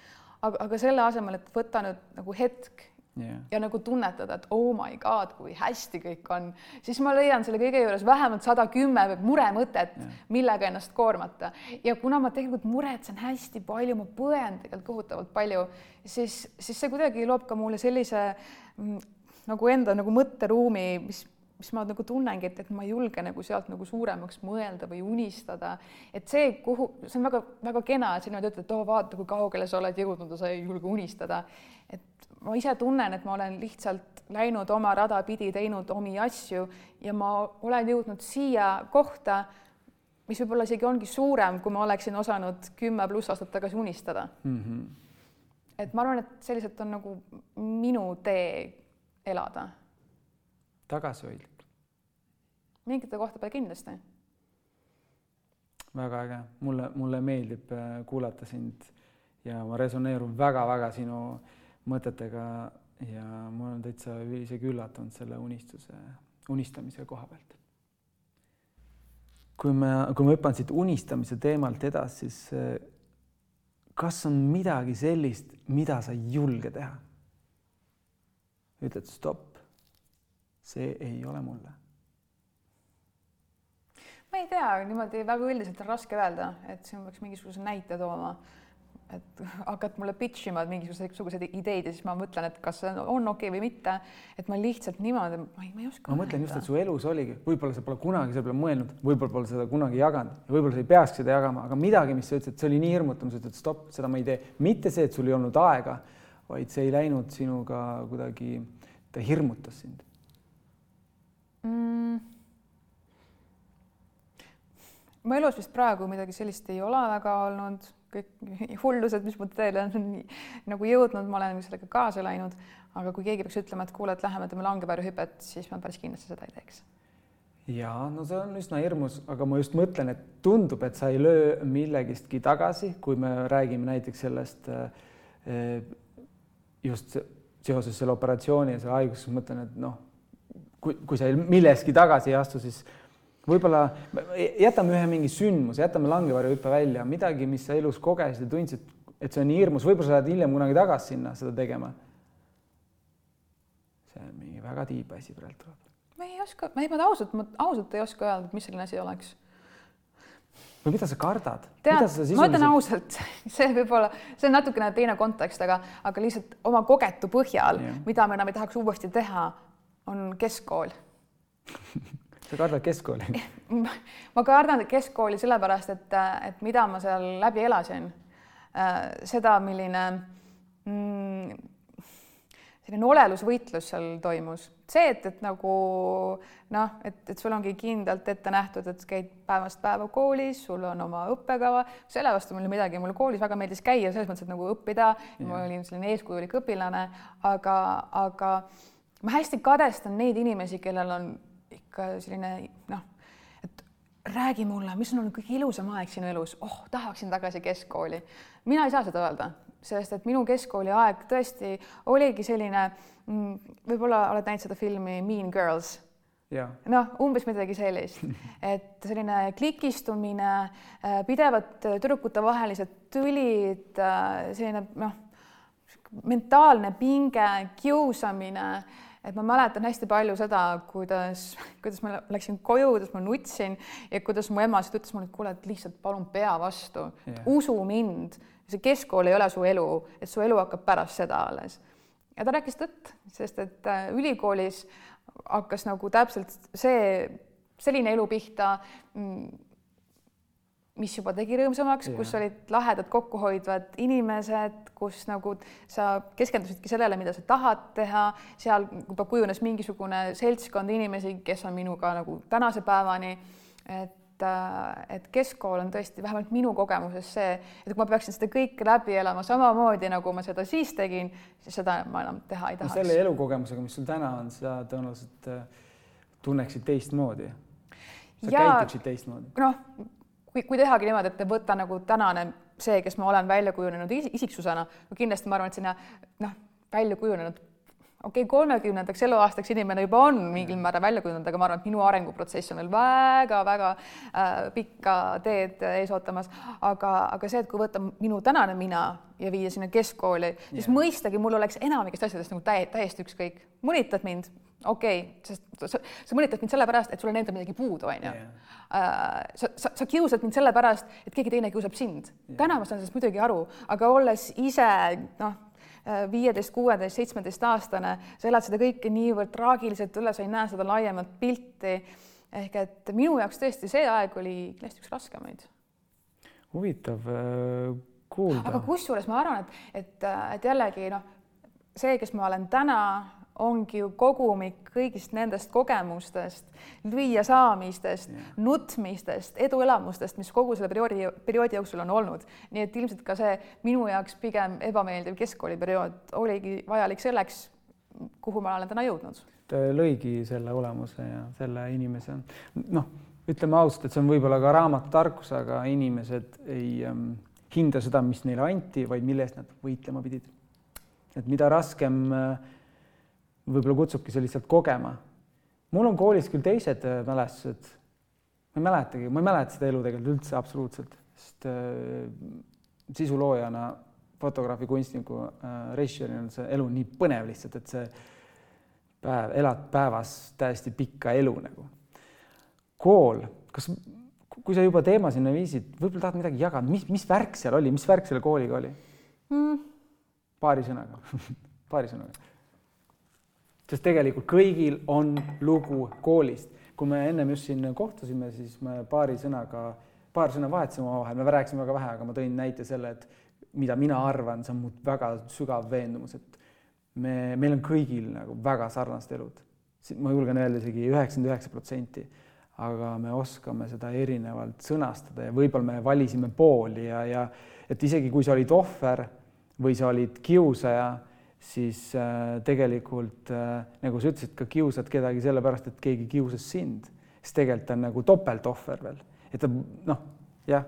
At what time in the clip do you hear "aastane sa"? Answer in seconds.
317.68-318.48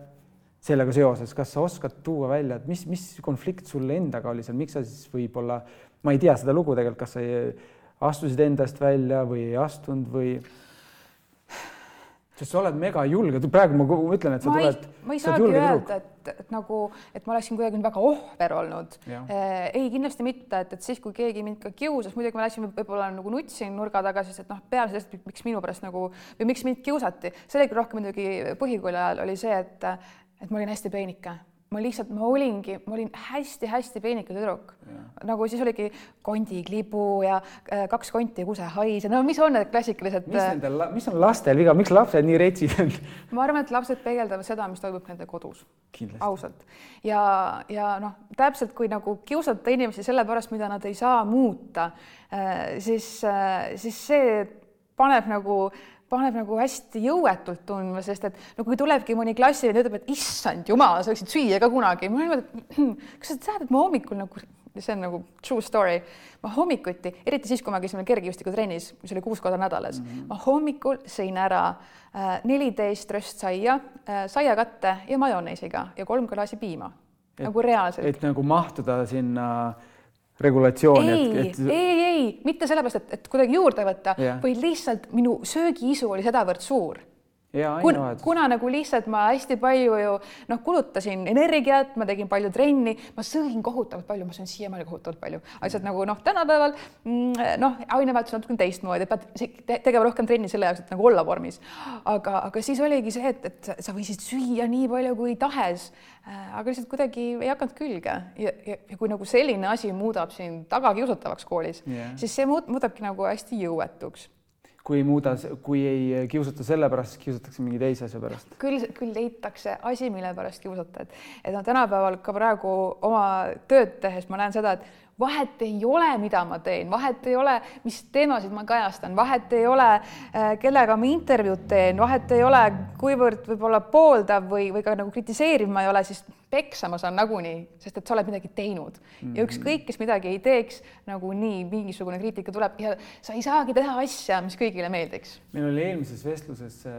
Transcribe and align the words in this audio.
sellega 0.62 0.94
seoses, 0.94 1.34
kas 1.34 1.54
sa 1.54 1.64
oskad 1.64 2.00
tuua 2.04 2.30
välja, 2.34 2.60
et 2.60 2.68
mis, 2.70 2.84
mis 2.90 3.04
konflikt 3.24 3.70
sul 3.70 3.90
endaga 3.94 4.30
oli 4.30 4.44
seal, 4.46 4.58
miks 4.60 4.76
sa 4.76 4.84
siis 4.84 5.08
võib-olla, 5.12 5.60
ma 6.04 6.14
ei 6.14 6.20
tea 6.22 6.36
seda 6.38 6.54
lugu 6.54 6.76
tegelikult, 6.76 7.00
kas 7.02 7.16
sa 7.16 8.08
astusid 8.10 8.40
endast 8.44 8.80
välja 8.80 9.24
või 9.28 9.50
ei 9.50 9.56
astunud 9.60 10.08
või 10.12 10.34
sest 12.40 12.54
sa 12.54 12.60
oled 12.62 12.78
mega 12.80 13.04
julge, 13.08 13.40
praegu 13.52 13.76
ma 13.76 13.86
ütlen, 14.14 14.36
et 14.36 14.44
sa 14.44 14.52
ma 14.52 14.62
tuled. 14.62 14.86
ma 15.04 15.16
ei 15.16 15.20
saagi 15.22 15.48
öelda, 15.50 15.98
et, 16.00 16.30
et 16.44 16.54
nagu, 16.54 16.78
et 17.16 17.26
ma 17.26 17.34
oleksin 17.34 17.58
kuidagi 17.58 17.82
väga 17.84 18.04
ohver 18.10 18.54
olnud. 18.60 18.96
Eh, 19.10 19.66
ei, 19.76 19.90
kindlasti 19.92 20.26
mitte, 20.26 20.62
et, 20.64 20.72
et 20.78 20.88
siis, 20.88 21.02
kui 21.04 21.12
keegi 21.16 21.44
mind 21.44 21.60
ka 21.64 21.74
kiusas, 21.76 22.16
muidugi 22.16 22.40
ma 22.40 22.46
läksin 22.46 22.70
võib-olla 22.70 23.10
nagu 23.12 23.34
nutsin 23.34 23.76
nurga 23.76 24.02
taga, 24.06 24.24
sest 24.24 24.44
et 24.44 24.50
noh, 24.52 24.62
peale 24.72 24.88
sellest, 24.94 25.12
miks 25.28 25.44
minu 25.46 25.60
pärast 25.64 25.84
nagu 25.84 26.08
või 26.40 26.50
miks 26.52 26.64
mind 26.68 26.80
kiusati, 26.86 27.34
see 27.44 27.60
oli 27.60 27.70
rohkem 27.76 28.00
muidugi 28.00 28.56
põhikooli 28.60 29.04
ajal 29.04 29.24
oli 29.26 29.36
see, 29.40 29.60
et, 29.60 29.88
et 30.40 30.48
ma 30.48 30.60
olin 30.60 30.72
hästi 30.72 30.92
peenike 30.92 31.36
ma 31.70 31.78
lihtsalt, 31.78 32.08
ma 32.10 32.26
olingi, 32.26 32.74
ma 32.82 32.96
olin 32.96 33.10
hästi-hästi 33.14 34.00
peenike 34.02 34.34
tüdruk. 34.34 34.72
nagu 35.22 35.46
siis 35.46 35.60
oligi 35.62 35.84
kondiklibu 36.26 37.22
ja 37.22 37.36
äh, 37.70 37.84
kaks 37.88 38.10
konti 38.10 38.42
kusehais 38.44 39.04
ja 39.04 39.10
no 39.12 39.20
mis 39.22 39.38
on 39.38 39.52
need 39.54 39.70
klassikalised. 39.70 40.26
mis 40.26 40.40
äh, 40.42 40.48
nendel, 40.56 40.82
mis 40.90 41.06
on 41.12 41.20
lastel 41.22 41.60
viga, 41.60 41.74
miks 41.78 41.92
lapsed 41.94 42.26
nii 42.26 42.40
retsid 42.42 42.74
on? 42.82 42.90
ma 43.38 43.44
arvan, 43.44 43.62
et 43.62 43.70
lapsed 43.70 44.02
peegeldavad 44.02 44.48
seda, 44.48 44.66
mis 44.72 44.82
toimub 44.82 45.06
nende 45.12 45.28
kodus. 45.30 45.62
ausalt. 46.18 46.66
ja, 47.06 47.22
ja 47.70 47.92
noh, 48.02 48.18
täpselt 48.36 48.74
kui 48.74 48.90
nagu 48.90 49.20
kiusata 49.22 49.70
inimesi 49.70 50.02
selle 50.02 50.26
pärast, 50.26 50.50
mida 50.50 50.66
nad 50.72 50.90
ei 50.90 50.98
saa 50.98 51.22
muuta, 51.24 51.92
äh, 52.34 52.80
siis, 52.82 53.12
siis 53.76 54.06
see 54.08 54.42
paneb 54.98 55.30
nagu 55.30 55.62
paneb 56.10 56.40
nagu 56.40 56.58
hästi 56.58 57.02
jõuetult 57.04 57.62
tundma, 57.68 58.02
sest 58.04 58.26
et 58.28 58.38
no 58.58 58.64
kui 58.66 58.78
tulebki 58.78 59.14
mõni 59.18 59.34
klassiline 59.38 59.82
ütleb, 59.82 60.00
et 60.00 60.08
issand 60.14 60.68
jumal, 60.68 61.04
sa 61.04 61.12
võiksid 61.12 61.30
süüa 61.30 61.60
ka 61.62 61.68
kunagi, 61.72 62.10
ma 62.10 62.24
niimoodi, 62.24 62.62
et 62.62 62.78
hmm, 62.78 63.12
kas 63.22 63.34
sa 63.34 63.44
tead, 63.44 63.66
et 63.66 63.70
ma 63.70 63.84
hommikul 63.84 64.18
nagu, 64.18 64.42
see 64.76 64.94
on 64.94 65.04
nagu 65.04 65.20
true 65.44 65.62
story, 65.64 66.00
ma 66.42 66.50
hommikuti, 66.56 67.12
eriti 67.26 67.52
siis, 67.52 67.62
kui 67.62 67.74
me 67.74 67.82
käisime 67.82 68.02
kergejõustikutrennis, 68.08 68.90
mis 69.02 69.14
oli 69.14 69.22
kuus 69.24 69.42
korda 69.44 69.60
nädalas 69.60 70.00
mm, 70.00 70.08
-hmm. 70.08 70.26
ma 70.32 70.40
hommikul 70.46 70.98
sõin 71.06 71.38
ära 71.38 71.62
äh, 71.70 72.40
neliteist 72.44 73.10
röst 73.14 73.44
saia 73.44 73.78
äh,, 74.08 74.26
saiakatte 74.26 74.96
ja 75.08 75.18
majoneesiga 75.18 75.86
ja 75.96 76.06
kolm 76.06 76.26
klaasi 76.26 76.56
piima. 76.56 76.90
nagu 77.40 77.62
reaalselt. 77.62 78.06
et 78.06 78.22
nagu 78.22 78.42
mahtuda 78.42 79.06
sinna 79.06 79.46
äh 79.68 79.89
regulatsiooni. 80.40 81.12
ei 81.12 81.44
et..., 81.48 81.60
ei, 81.68 82.00
ei, 82.06 82.24
mitte 82.44 82.66
sellepärast, 82.70 82.96
et, 83.02 83.14
et 83.18 83.30
kuidagi 83.32 83.54
juurde 83.58 83.84
võtta, 83.86 84.16
vaid 84.42 84.60
lihtsalt 84.62 85.10
minu 85.16 85.40
söögiisu 85.46 86.10
oli 86.10 86.24
sedavõrd 86.26 86.64
suur 86.64 87.00
Kun, 87.82 87.96
kuna 88.22 88.44
nagu 88.46 88.68
lihtsalt 88.70 89.08
ma 89.10 89.24
hästi 89.32 89.56
palju 89.58 89.96
ju 89.98 90.12
noh, 90.52 90.60
kulutasin 90.62 91.24
energiat, 91.30 91.96
ma 91.98 92.06
tegin 92.06 92.28
palju 92.30 92.52
trenni, 92.54 92.94
ma 93.16 93.24
sõin 93.26 93.58
kohutavalt 93.66 94.06
palju, 94.06 94.28
ma 94.28 94.36
söön 94.36 94.46
siiamaani 94.46 94.86
kohutavalt 94.86 95.18
palju, 95.18 95.40
lihtsalt 95.64 95.86
nagu 95.86 96.06
noh, 96.06 96.20
tänapäeval 96.22 96.76
mm, 96.76 97.58
noh, 97.58 97.82
aineväärtus 97.98 98.38
on 98.38 98.44
natukene 98.44 98.62
teistmoodi, 98.62 99.08
et 99.08 99.66
pead 99.66 99.82
tegema 99.82 100.06
rohkem 100.06 100.30
trenni 100.30 100.50
selle 100.52 100.70
jaoks, 100.70 100.84
et 100.84 100.94
nagu 100.94 101.10
olla 101.10 101.26
vormis. 101.26 101.58
aga, 102.04 102.38
aga 102.46 102.62
siis 102.62 102.80
oligi 102.86 103.18
see, 103.18 103.34
et, 103.34 103.50
et 103.50 103.74
sa 103.82 103.98
võisid 103.98 104.22
süüa 104.22 104.70
nii 104.70 104.86
palju 104.94 105.18
kui 105.18 105.34
tahes, 105.40 105.90
äh, 106.22 106.40
aga 106.54 106.68
lihtsalt 106.70 106.90
kuidagi 106.92 107.32
ei 107.34 107.50
hakanud 107.50 107.74
külge 107.74 108.20
ja, 108.38 108.54
ja, 108.66 108.78
ja 108.78 109.00
kui 109.00 109.10
nagu 109.10 109.26
selline 109.26 109.74
asi 109.74 109.90
muudab 109.90 110.30
sind 110.38 110.68
tagakiusatavaks 110.70 111.50
koolis 111.50 111.82
yeah., 111.82 112.14
siis 112.20 112.30
see 112.38 112.46
muudabki 112.46 113.02
nagu 113.02 113.26
hästi 113.26 113.58
jõuetuks 113.66 114.30
kui 114.90 114.98
ei 114.98 115.06
muuda, 115.06 115.36
kui 115.62 115.80
ei 115.86 116.22
kiusata 116.30 116.64
selle 116.66 116.88
pärast, 116.90 117.14
siis 117.14 117.22
kiusatakse 117.22 117.62
mingi 117.62 117.78
teise 117.78 118.08
asja 118.08 118.18
pärast. 118.22 118.56
küll, 118.58 118.88
küll 118.96 119.14
leitakse 119.14 119.76
asi, 119.86 120.10
mille 120.10 120.32
pärast 120.34 120.64
kiusata, 120.64 121.04
et, 121.04 121.14
et 121.44 121.54
noh, 121.54 121.62
tänapäeval 121.66 122.18
ka 122.24 122.34
praegu 122.34 122.72
oma 123.06 123.22
tööd 123.70 124.00
tehes 124.02 124.26
ma 124.32 124.40
näen 124.42 124.56
seda, 124.56 124.74
et 124.74 125.09
vahet 125.20 125.62
ei 125.62 125.84
ole, 125.84 126.08
mida 126.18 126.44
ma 126.48 126.58
teen, 126.64 126.90
vahet 126.90 127.26
ei 127.30 127.36
ole, 127.36 127.58
mis 127.84 128.02
teemasid 128.12 128.52
ma 128.56 128.64
kajastan, 128.68 129.16
vahet 129.16 129.52
ei 129.52 129.66
ole, 129.66 129.88
äh, 130.32 130.50
kellega 130.62 130.96
ma 130.96 131.08
intervjuud 131.10 131.66
teen, 131.70 132.00
vahet 132.00 132.32
ei 132.36 132.44
ole, 132.46 132.62
kuivõrd 133.00 133.48
võib-olla 133.52 133.82
pooldav 133.92 134.48
või, 134.50 134.70
või 134.74 134.84
ka 134.86 134.96
nagu 134.98 135.12
kritiseeriv 135.14 135.70
ma 135.70 135.84
ei 135.84 135.90
ole, 135.92 136.04
siis 136.08 136.24
peksa 136.50 136.88
ma 136.90 136.98
saan 136.98 137.14
nagunii, 137.18 137.58
sest 137.78 138.00
et 138.00 138.06
sa 138.06 138.16
oled 138.16 138.26
midagi 138.26 138.50
teinud 138.54 138.96
mm 138.98 139.10
-hmm. 139.20 139.36
ja 139.38 139.44
ükskõik, 139.46 139.84
kes 139.86 140.00
midagi 140.00 140.28
ei 140.28 140.38
teeks, 140.42 140.82
nagunii 141.06 141.64
mingisugune 141.70 142.18
kriitika 142.18 142.52
tuleb 142.52 142.80
ja 142.80 142.96
sa 143.22 143.32
ei 143.32 143.42
saagi 143.42 143.74
teha 143.74 143.98
asja, 144.02 144.40
mis 144.42 144.56
kõigile 144.58 144.90
meeldiks. 144.90 145.40
meil 145.52 145.68
oli 145.70 145.82
eelmises 145.82 146.24
vestluses 146.24 146.86
äh,, 146.86 146.94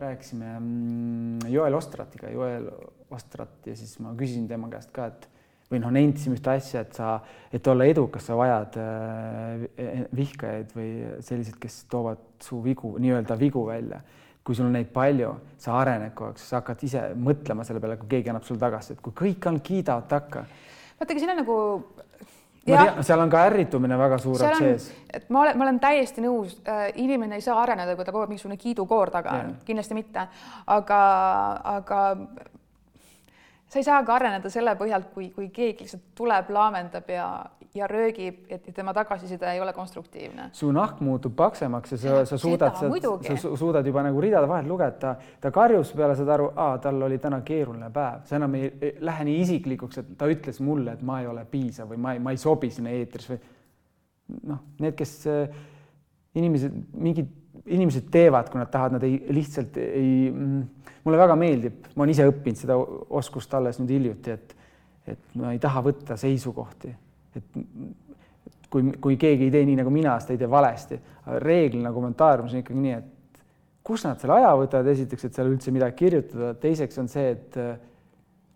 rääkisime 0.00 0.58
mm, 0.58 1.38
Joel 1.48 1.74
Ostratiga, 1.74 2.30
Joel 2.30 2.70
Ostrat 3.10 3.66
ja 3.66 3.76
siis 3.76 3.98
ma 3.98 4.14
küsisin 4.14 4.48
tema 4.48 4.68
käest 4.68 4.90
ka, 4.90 5.06
et 5.06 5.28
või 5.70 5.78
noh, 5.78 5.92
nentisime 5.94 6.34
ühte 6.38 6.50
asja, 6.52 6.82
et 6.82 6.96
sa, 6.98 7.12
et 7.54 7.66
olla 7.70 7.86
edukas, 7.86 8.24
sa 8.26 8.38
vajad 8.38 8.78
äh, 8.82 10.08
vihkajaid 10.16 10.74
või 10.74 10.90
selliseid, 11.22 11.60
kes 11.62 11.84
toovad 11.90 12.24
su 12.42 12.58
vigu, 12.64 12.96
nii-öelda 12.98 13.38
vigu 13.38 13.62
välja. 13.68 14.00
Kui 14.44 14.56
sul 14.56 14.66
on 14.66 14.74
neid 14.74 14.88
palju, 14.90 15.30
sa 15.60 15.76
arened 15.78 16.14
kogu 16.16 16.32
aeg, 16.32 16.42
sa 16.42 16.58
hakkad 16.58 16.82
ise 16.88 17.04
mõtlema 17.14 17.64
selle 17.66 17.82
peale, 17.82 17.98
kui 18.00 18.08
keegi 18.16 18.32
annab 18.32 18.46
sulle 18.48 18.62
tagasi, 18.62 18.96
et 18.96 19.02
kui 19.04 19.14
kõik 19.14 19.46
on, 19.50 19.60
kiidavad 19.62 20.08
takka. 20.10 20.46
vaata, 20.98 21.12
aga 21.12 21.18
siin 21.20 21.34
on 21.34 21.42
nagu 21.42 21.58
ma 22.66 22.84
tean, 22.84 23.04
seal 23.06 23.22
on 23.22 23.30
ka 23.32 23.42
ärritumine 23.48 23.98
väga 24.00 24.18
suurelt 24.20 24.58
sees. 24.58 24.88
et 25.12 25.28
ma 25.30 25.44
olen, 25.44 25.58
ma 25.58 25.66
olen 25.68 25.80
täiesti 25.80 26.24
nõus 26.24 26.56
äh,, 26.68 26.88
inimene 27.04 27.38
ei 27.38 27.44
saa 27.44 27.60
areneda, 27.62 27.94
kui 27.96 28.04
ta 28.04 28.12
kogu 28.12 28.24
aeg 28.24 28.32
mingisugune 28.32 28.58
kiidukoor 28.60 29.12
taga 29.12 29.36
on, 29.38 29.54
kindlasti 29.68 29.96
mitte, 29.96 30.26
aga, 30.66 31.00
aga 31.76 32.00
sa 33.70 33.78
ei 33.78 33.86
saa 33.86 34.02
ka 34.06 34.16
areneda 34.18 34.50
selle 34.50 34.74
põhjalt, 34.78 35.12
kui, 35.14 35.30
kui 35.34 35.48
keegi 35.54 35.86
lihtsalt 35.86 36.02
tuleb, 36.18 36.50
laamendab 36.54 37.10
ja, 37.12 37.26
ja 37.74 37.86
röögib, 37.90 38.42
et 38.50 38.66
tema 38.74 38.92
tagasiside 38.96 39.46
ei 39.52 39.60
ole 39.62 39.72
konstruktiivne. 39.76 40.48
su 40.58 40.72
nahk 40.74 41.00
muutub 41.06 41.36
paksemaks 41.38 41.94
ja 41.94 42.00
sa, 42.02 42.24
sa 42.32 42.38
suudad, 42.38 42.74
sa, 42.74 43.36
sa 43.38 43.54
suudad 43.62 43.86
juba 43.86 44.02
nagu 44.06 44.20
ridade 44.20 44.48
vahelt 44.50 44.68
lugeda, 44.68 45.14
ta 45.40 45.54
karjus 45.54 45.94
peale, 45.94 46.18
saad 46.18 46.34
aru, 46.34 46.50
tal 46.82 47.02
oli 47.06 47.18
täna 47.22 47.40
keeruline 47.46 47.92
päev, 47.94 48.26
see 48.26 48.40
enam 48.40 48.58
ei, 48.58 48.72
ei 48.80 48.94
lähe 49.06 49.28
nii 49.30 49.40
isiklikuks, 49.46 50.02
et 50.02 50.14
ta 50.18 50.30
ütles 50.30 50.58
mulle, 50.66 50.98
et 50.98 51.06
ma 51.06 51.20
ei 51.22 51.30
ole 51.30 51.46
piisav 51.50 51.94
või 51.94 52.02
ma 52.02 52.16
ei, 52.16 52.22
ma 52.22 52.34
ei 52.34 52.42
sobi 52.42 52.72
sinna 52.74 52.94
eetris 52.96 53.30
või 53.30 53.42
noh, 54.50 54.64
need, 54.82 54.98
kes 54.98 55.14
inimesed, 56.38 56.74
mingid 56.98 57.36
inimesed 57.70 58.10
teevad, 58.10 58.48
kui 58.50 58.60
nad 58.60 58.70
tahavad, 58.72 58.98
nad 58.98 59.04
ei 59.06 59.18
lihtsalt 59.34 59.76
ei 59.82 60.30
mm, 60.30 60.79
mulle 61.04 61.20
väga 61.20 61.36
meeldib, 61.38 61.86
ma 61.94 62.04
olen 62.04 62.14
ise 62.14 62.26
õppinud 62.28 62.60
seda 62.60 62.76
oskust 63.20 63.54
alles 63.56 63.78
nüüd 63.80 63.94
hiljuti, 63.94 64.34
et, 64.36 64.56
et 65.14 65.38
ma 65.40 65.54
ei 65.54 65.62
taha 65.62 65.82
võtta 65.86 66.16
seisukohti, 66.20 66.92
et 67.38 67.60
kui, 68.70 68.90
kui 69.02 69.16
keegi 69.20 69.48
ei 69.48 69.54
tee 69.54 69.66
nii 69.68 69.78
nagu 69.80 69.92
mina, 69.94 70.16
siis 70.18 70.28
ta 70.28 70.36
ei 70.36 70.42
tee 70.42 70.50
valesti. 70.50 71.00
reeglina 71.44 71.92
kommentaariumis 71.92 72.54
on 72.54 72.62
ikkagi 72.62 72.80
nii, 72.80 72.98
et 72.98 73.42
kus 73.86 74.04
nad 74.06 74.20
selle 74.20 74.36
aja 74.38 74.50
võtavad, 74.58 74.90
esiteks, 74.92 75.26
et 75.26 75.38
seal 75.38 75.50
üldse 75.50 75.72
midagi 75.74 75.96
kirjutada, 76.04 76.52
teiseks 76.62 77.00
on 77.02 77.08
see, 77.10 77.30
et 77.34 77.56
äh, 77.60 77.72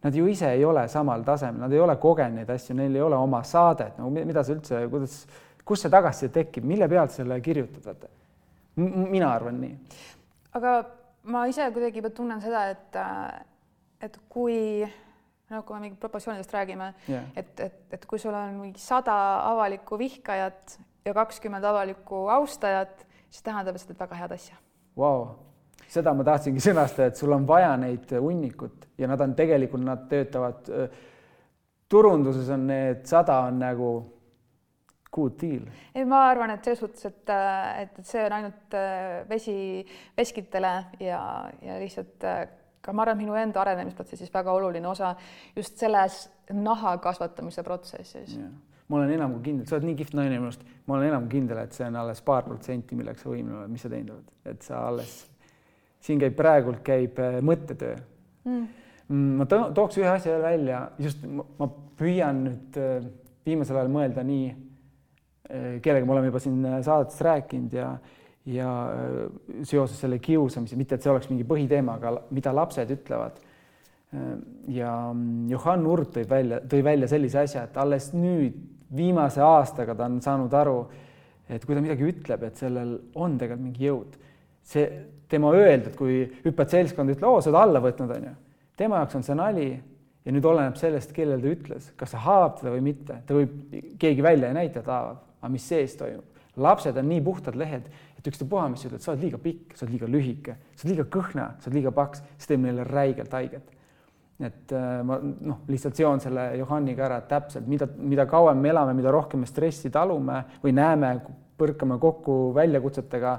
nad 0.04 0.14
ju 0.14 0.26
ise 0.30 0.50
ei 0.52 0.64
ole 0.64 0.84
samal 0.92 1.24
tasemel, 1.26 1.64
nad 1.64 1.72
ei 1.72 1.80
ole 1.80 1.96
kogenud 2.00 2.40
neid 2.40 2.50
asju, 2.54 2.76
neil 2.78 2.94
ei 2.94 3.02
ole 3.02 3.18
oma 3.18 3.40
saadet, 3.46 3.96
nagu 3.98 4.12
mida 4.14 4.44
sa 4.44 4.54
üldse, 4.54 4.82
kuidas, 4.92 5.22
kus 5.64 5.84
see 5.84 5.92
tagasiside 5.92 6.34
tekib, 6.34 6.66
mille 6.68 6.88
pealt 6.92 7.14
selle 7.14 7.40
kirjutad, 7.44 7.86
vaata. 7.88 8.12
mina 8.76 9.30
arvan 9.30 9.60
nii. 9.62 9.74
aga 10.58 10.74
ma 11.24 11.46
ise 11.48 11.66
kuidagi 11.72 12.02
tunnen 12.14 12.40
seda, 12.42 12.66
et, 12.74 12.98
et 14.04 14.18
kui 14.28 14.84
no 15.50 15.62
kui 15.62 15.76
me 15.76 15.86
mingit 15.86 16.00
proportsioonidest 16.00 16.52
räägime 16.56 16.92
yeah., 17.08 17.24
et, 17.36 17.52
et, 17.60 17.80
et 17.92 18.06
kui 18.08 18.18
sul 18.18 18.34
on 18.34 18.60
mingi 18.60 18.80
sada 18.80 19.14
avalikku 19.50 19.98
vihkajat 20.00 20.78
ja 21.04 21.14
kakskümmend 21.16 21.64
avalikku 21.68 22.26
austajat, 22.32 23.04
siis 23.28 23.44
tähendab, 23.44 23.76
et 23.76 23.82
sa 23.82 23.90
teed 23.90 24.00
väga 24.00 24.20
head 24.22 24.36
asja 24.36 24.56
wow.. 25.00 25.26
seda 25.88 26.14
ma 26.16 26.24
tahtsingi 26.26 26.62
sõnastada, 26.64 27.10
et 27.12 27.20
sul 27.20 27.32
on 27.36 27.46
vaja 27.48 27.74
neid 27.80 28.14
hunnikut 28.16 28.88
ja 28.98 29.10
nad 29.10 29.20
on 29.20 29.34
tegelikult, 29.36 29.84
nad 29.84 30.08
töötavad 30.10 30.72
turunduses 31.88 32.48
on 32.50 32.66
need 32.70 33.04
sada 33.08 33.44
on 33.48 33.60
nagu 33.60 33.90
good 35.14 35.38
deal? 35.40 35.64
ei, 35.94 36.04
ma 36.08 36.24
arvan, 36.30 36.54
et 36.54 36.66
selles 36.66 36.82
suhtes, 36.82 37.06
et, 37.08 37.32
et, 37.84 38.02
et 38.02 38.10
see 38.10 38.26
on 38.26 38.36
ainult 38.40 38.76
äh, 38.78 39.22
vesi 39.30 39.56
veskitele 40.18 40.74
ja, 41.04 41.22
ja 41.62 41.80
lihtsalt 41.82 42.28
äh, 42.28 42.44
ka 42.84 42.92
ma 42.92 43.06
arvan, 43.06 43.20
minu 43.22 43.38
enda 43.38 43.62
arenemisprotsessis 43.62 44.32
väga 44.34 44.52
oluline 44.52 44.88
osa 44.90 45.14
just 45.56 45.80
selles 45.80 46.24
naha 46.52 46.98
kasvatamise 47.02 47.64
protsessis. 47.66 48.38
Yeah 48.38 48.52
ma 48.88 48.98
olen 48.98 49.14
enam 49.14 49.36
kui 49.36 49.46
kindel, 49.46 49.66
sa 49.68 49.78
oled 49.78 49.86
nii 49.88 49.96
kihvt 49.96 50.16
naine 50.18 50.36
minu 50.36 50.50
arust, 50.50 50.64
ma 50.84 50.98
olen 50.98 51.08
enam 51.08 51.28
kindel, 51.32 51.60
et 51.62 51.76
see 51.76 51.86
on 51.86 51.96
alles 51.96 52.20
paar 52.24 52.44
protsenti, 52.44 52.96
milleks 52.98 53.24
sa 53.24 53.30
võimeline 53.30 53.62
oled, 53.62 53.72
mis 53.72 53.84
sa 53.84 53.90
teinud 53.92 54.12
oled, 54.18 54.32
et 54.52 54.66
sa 54.66 54.82
alles, 54.90 55.14
siin 56.04 56.20
käib 56.20 56.36
praegult 56.36 56.82
käib 56.84 57.20
äh, 57.22 57.38
mõttetöö. 57.44 57.94
Mm.. 58.44 58.66
mm 59.08 59.30
ma 59.40 59.48
to 59.48 59.62
tooks 59.76 59.96
ühe 60.02 60.10
asja 60.10 60.36
välja, 60.42 60.82
just 61.00 61.24
ma, 61.24 61.46
ma 61.62 61.70
püüan 61.96 62.44
nüüd 62.44 62.78
viimasel 63.46 63.80
ajal 63.80 63.92
mõelda 63.92 64.24
nii 64.26 64.52
kellega 65.48 66.06
me 66.06 66.12
oleme 66.12 66.30
juba 66.30 66.40
siin 66.40 66.64
äh, 66.64 66.78
saadetes 66.84 67.20
rääkinud 67.24 67.74
ja, 67.76 67.88
ja 68.48 68.68
äh, 68.88 69.64
seoses 69.68 69.98
selle 70.00 70.18
kiusamise, 70.18 70.76
mitte 70.80 70.96
et 70.96 71.04
see 71.04 71.12
oleks 71.12 71.28
mingi 71.32 71.44
põhiteema, 71.48 71.98
aga 71.98 72.14
mida 72.34 72.54
lapsed 72.54 72.94
ütlevad. 72.94 73.42
ja 74.70 74.90
mm, 75.10 75.48
Johan 75.50 75.86
Urd 75.90 76.12
tõi 76.14 76.22
välja, 76.30 76.60
tõi 76.70 76.84
välja 76.86 77.08
sellise 77.10 77.40
asja, 77.40 77.64
et 77.66 77.76
alles 77.82 78.12
nüüd 78.14 78.60
viimase 78.94 79.42
aastaga 79.42 79.96
ta 79.98 80.06
on 80.06 80.20
saanud 80.22 80.54
aru, 80.54 80.76
et 81.50 81.64
kui 81.66 81.74
ta 81.74 81.82
midagi 81.82 82.06
ütleb, 82.06 82.44
et 82.46 82.60
sellel 82.62 82.92
on 83.18 83.34
tegelikult 83.40 83.64
mingi 83.64 83.88
jõud. 83.88 84.14
see 84.64 84.86
tema 85.28 85.50
öeldud, 85.52 85.96
kui 85.98 86.22
hüppad 86.44 86.70
seltskonda, 86.70 87.16
ütle, 87.16 87.26
oo, 87.26 87.40
sa 87.42 87.50
oled 87.50 87.58
alla 87.58 87.82
võtnud, 87.82 88.14
on 88.14 88.28
ju. 88.30 88.34
tema 88.76 89.02
jaoks 89.02 89.18
on 89.18 89.26
see 89.26 89.34
nali 89.36 89.68
ja 90.24 90.32
nüüd 90.32 90.46
oleneb 90.46 90.78
sellest, 90.78 91.12
kellele 91.12 91.42
ta 91.42 91.52
ütles, 91.58 91.90
kas 91.98 92.14
see 92.14 92.22
haavab 92.22 92.60
teda 92.60 92.72
või 92.76 92.86
mitte, 92.86 93.18
ta 93.26 93.36
võib, 93.36 93.58
keegi 93.98 94.24
välja 94.24 94.48
ei 94.52 94.60
näita, 94.62 94.80
et 94.80 94.88
haavab 94.94 95.33
aga 95.44 95.52
mis 95.52 95.68
sees 95.68 95.96
toimub. 96.00 96.24
lapsed 96.56 96.96
on 96.96 97.08
nii 97.10 97.20
puhtad 97.26 97.56
lehed, 97.58 97.88
et 98.18 98.26
ükstapuha, 98.30 98.68
mis 98.70 98.84
sa 98.84 98.88
ütled, 98.88 99.02
sa 99.02 99.10
oled 99.12 99.24
liiga 99.26 99.38
pikk, 99.42 99.74
sa 99.74 99.84
oled 99.84 99.96
liiga 99.96 100.08
lühike, 100.08 100.56
sa 100.74 100.86
oled 100.86 100.92
liiga 100.94 101.06
kõhna, 101.16 101.46
sa 101.58 101.68
oled 101.68 101.78
liiga 101.80 101.92
paks, 101.94 102.22
see 102.38 102.52
teeb 102.52 102.62
neile 102.62 102.86
räigelt 102.88 103.34
haiget. 103.34 103.72
et 104.40 104.72
äh, 104.74 105.02
ma 105.06 105.18
noh, 105.22 105.60
lihtsalt 105.70 105.96
seon 105.96 106.20
selle 106.22 106.48
Johanniga 106.58 107.04
ära, 107.06 107.20
täpselt, 107.28 107.66
mida, 107.70 107.86
mida 107.98 108.26
kauem 108.26 108.58
me 108.58 108.72
elame, 108.72 108.94
mida 108.94 109.12
rohkem 109.14 109.44
me 109.44 109.46
stressi 109.46 109.90
talume 109.94 110.40
või 110.62 110.72
näeme, 110.74 111.12
põrkame 111.58 111.98
kokku 112.02 112.54
väljakutsetega, 112.54 113.36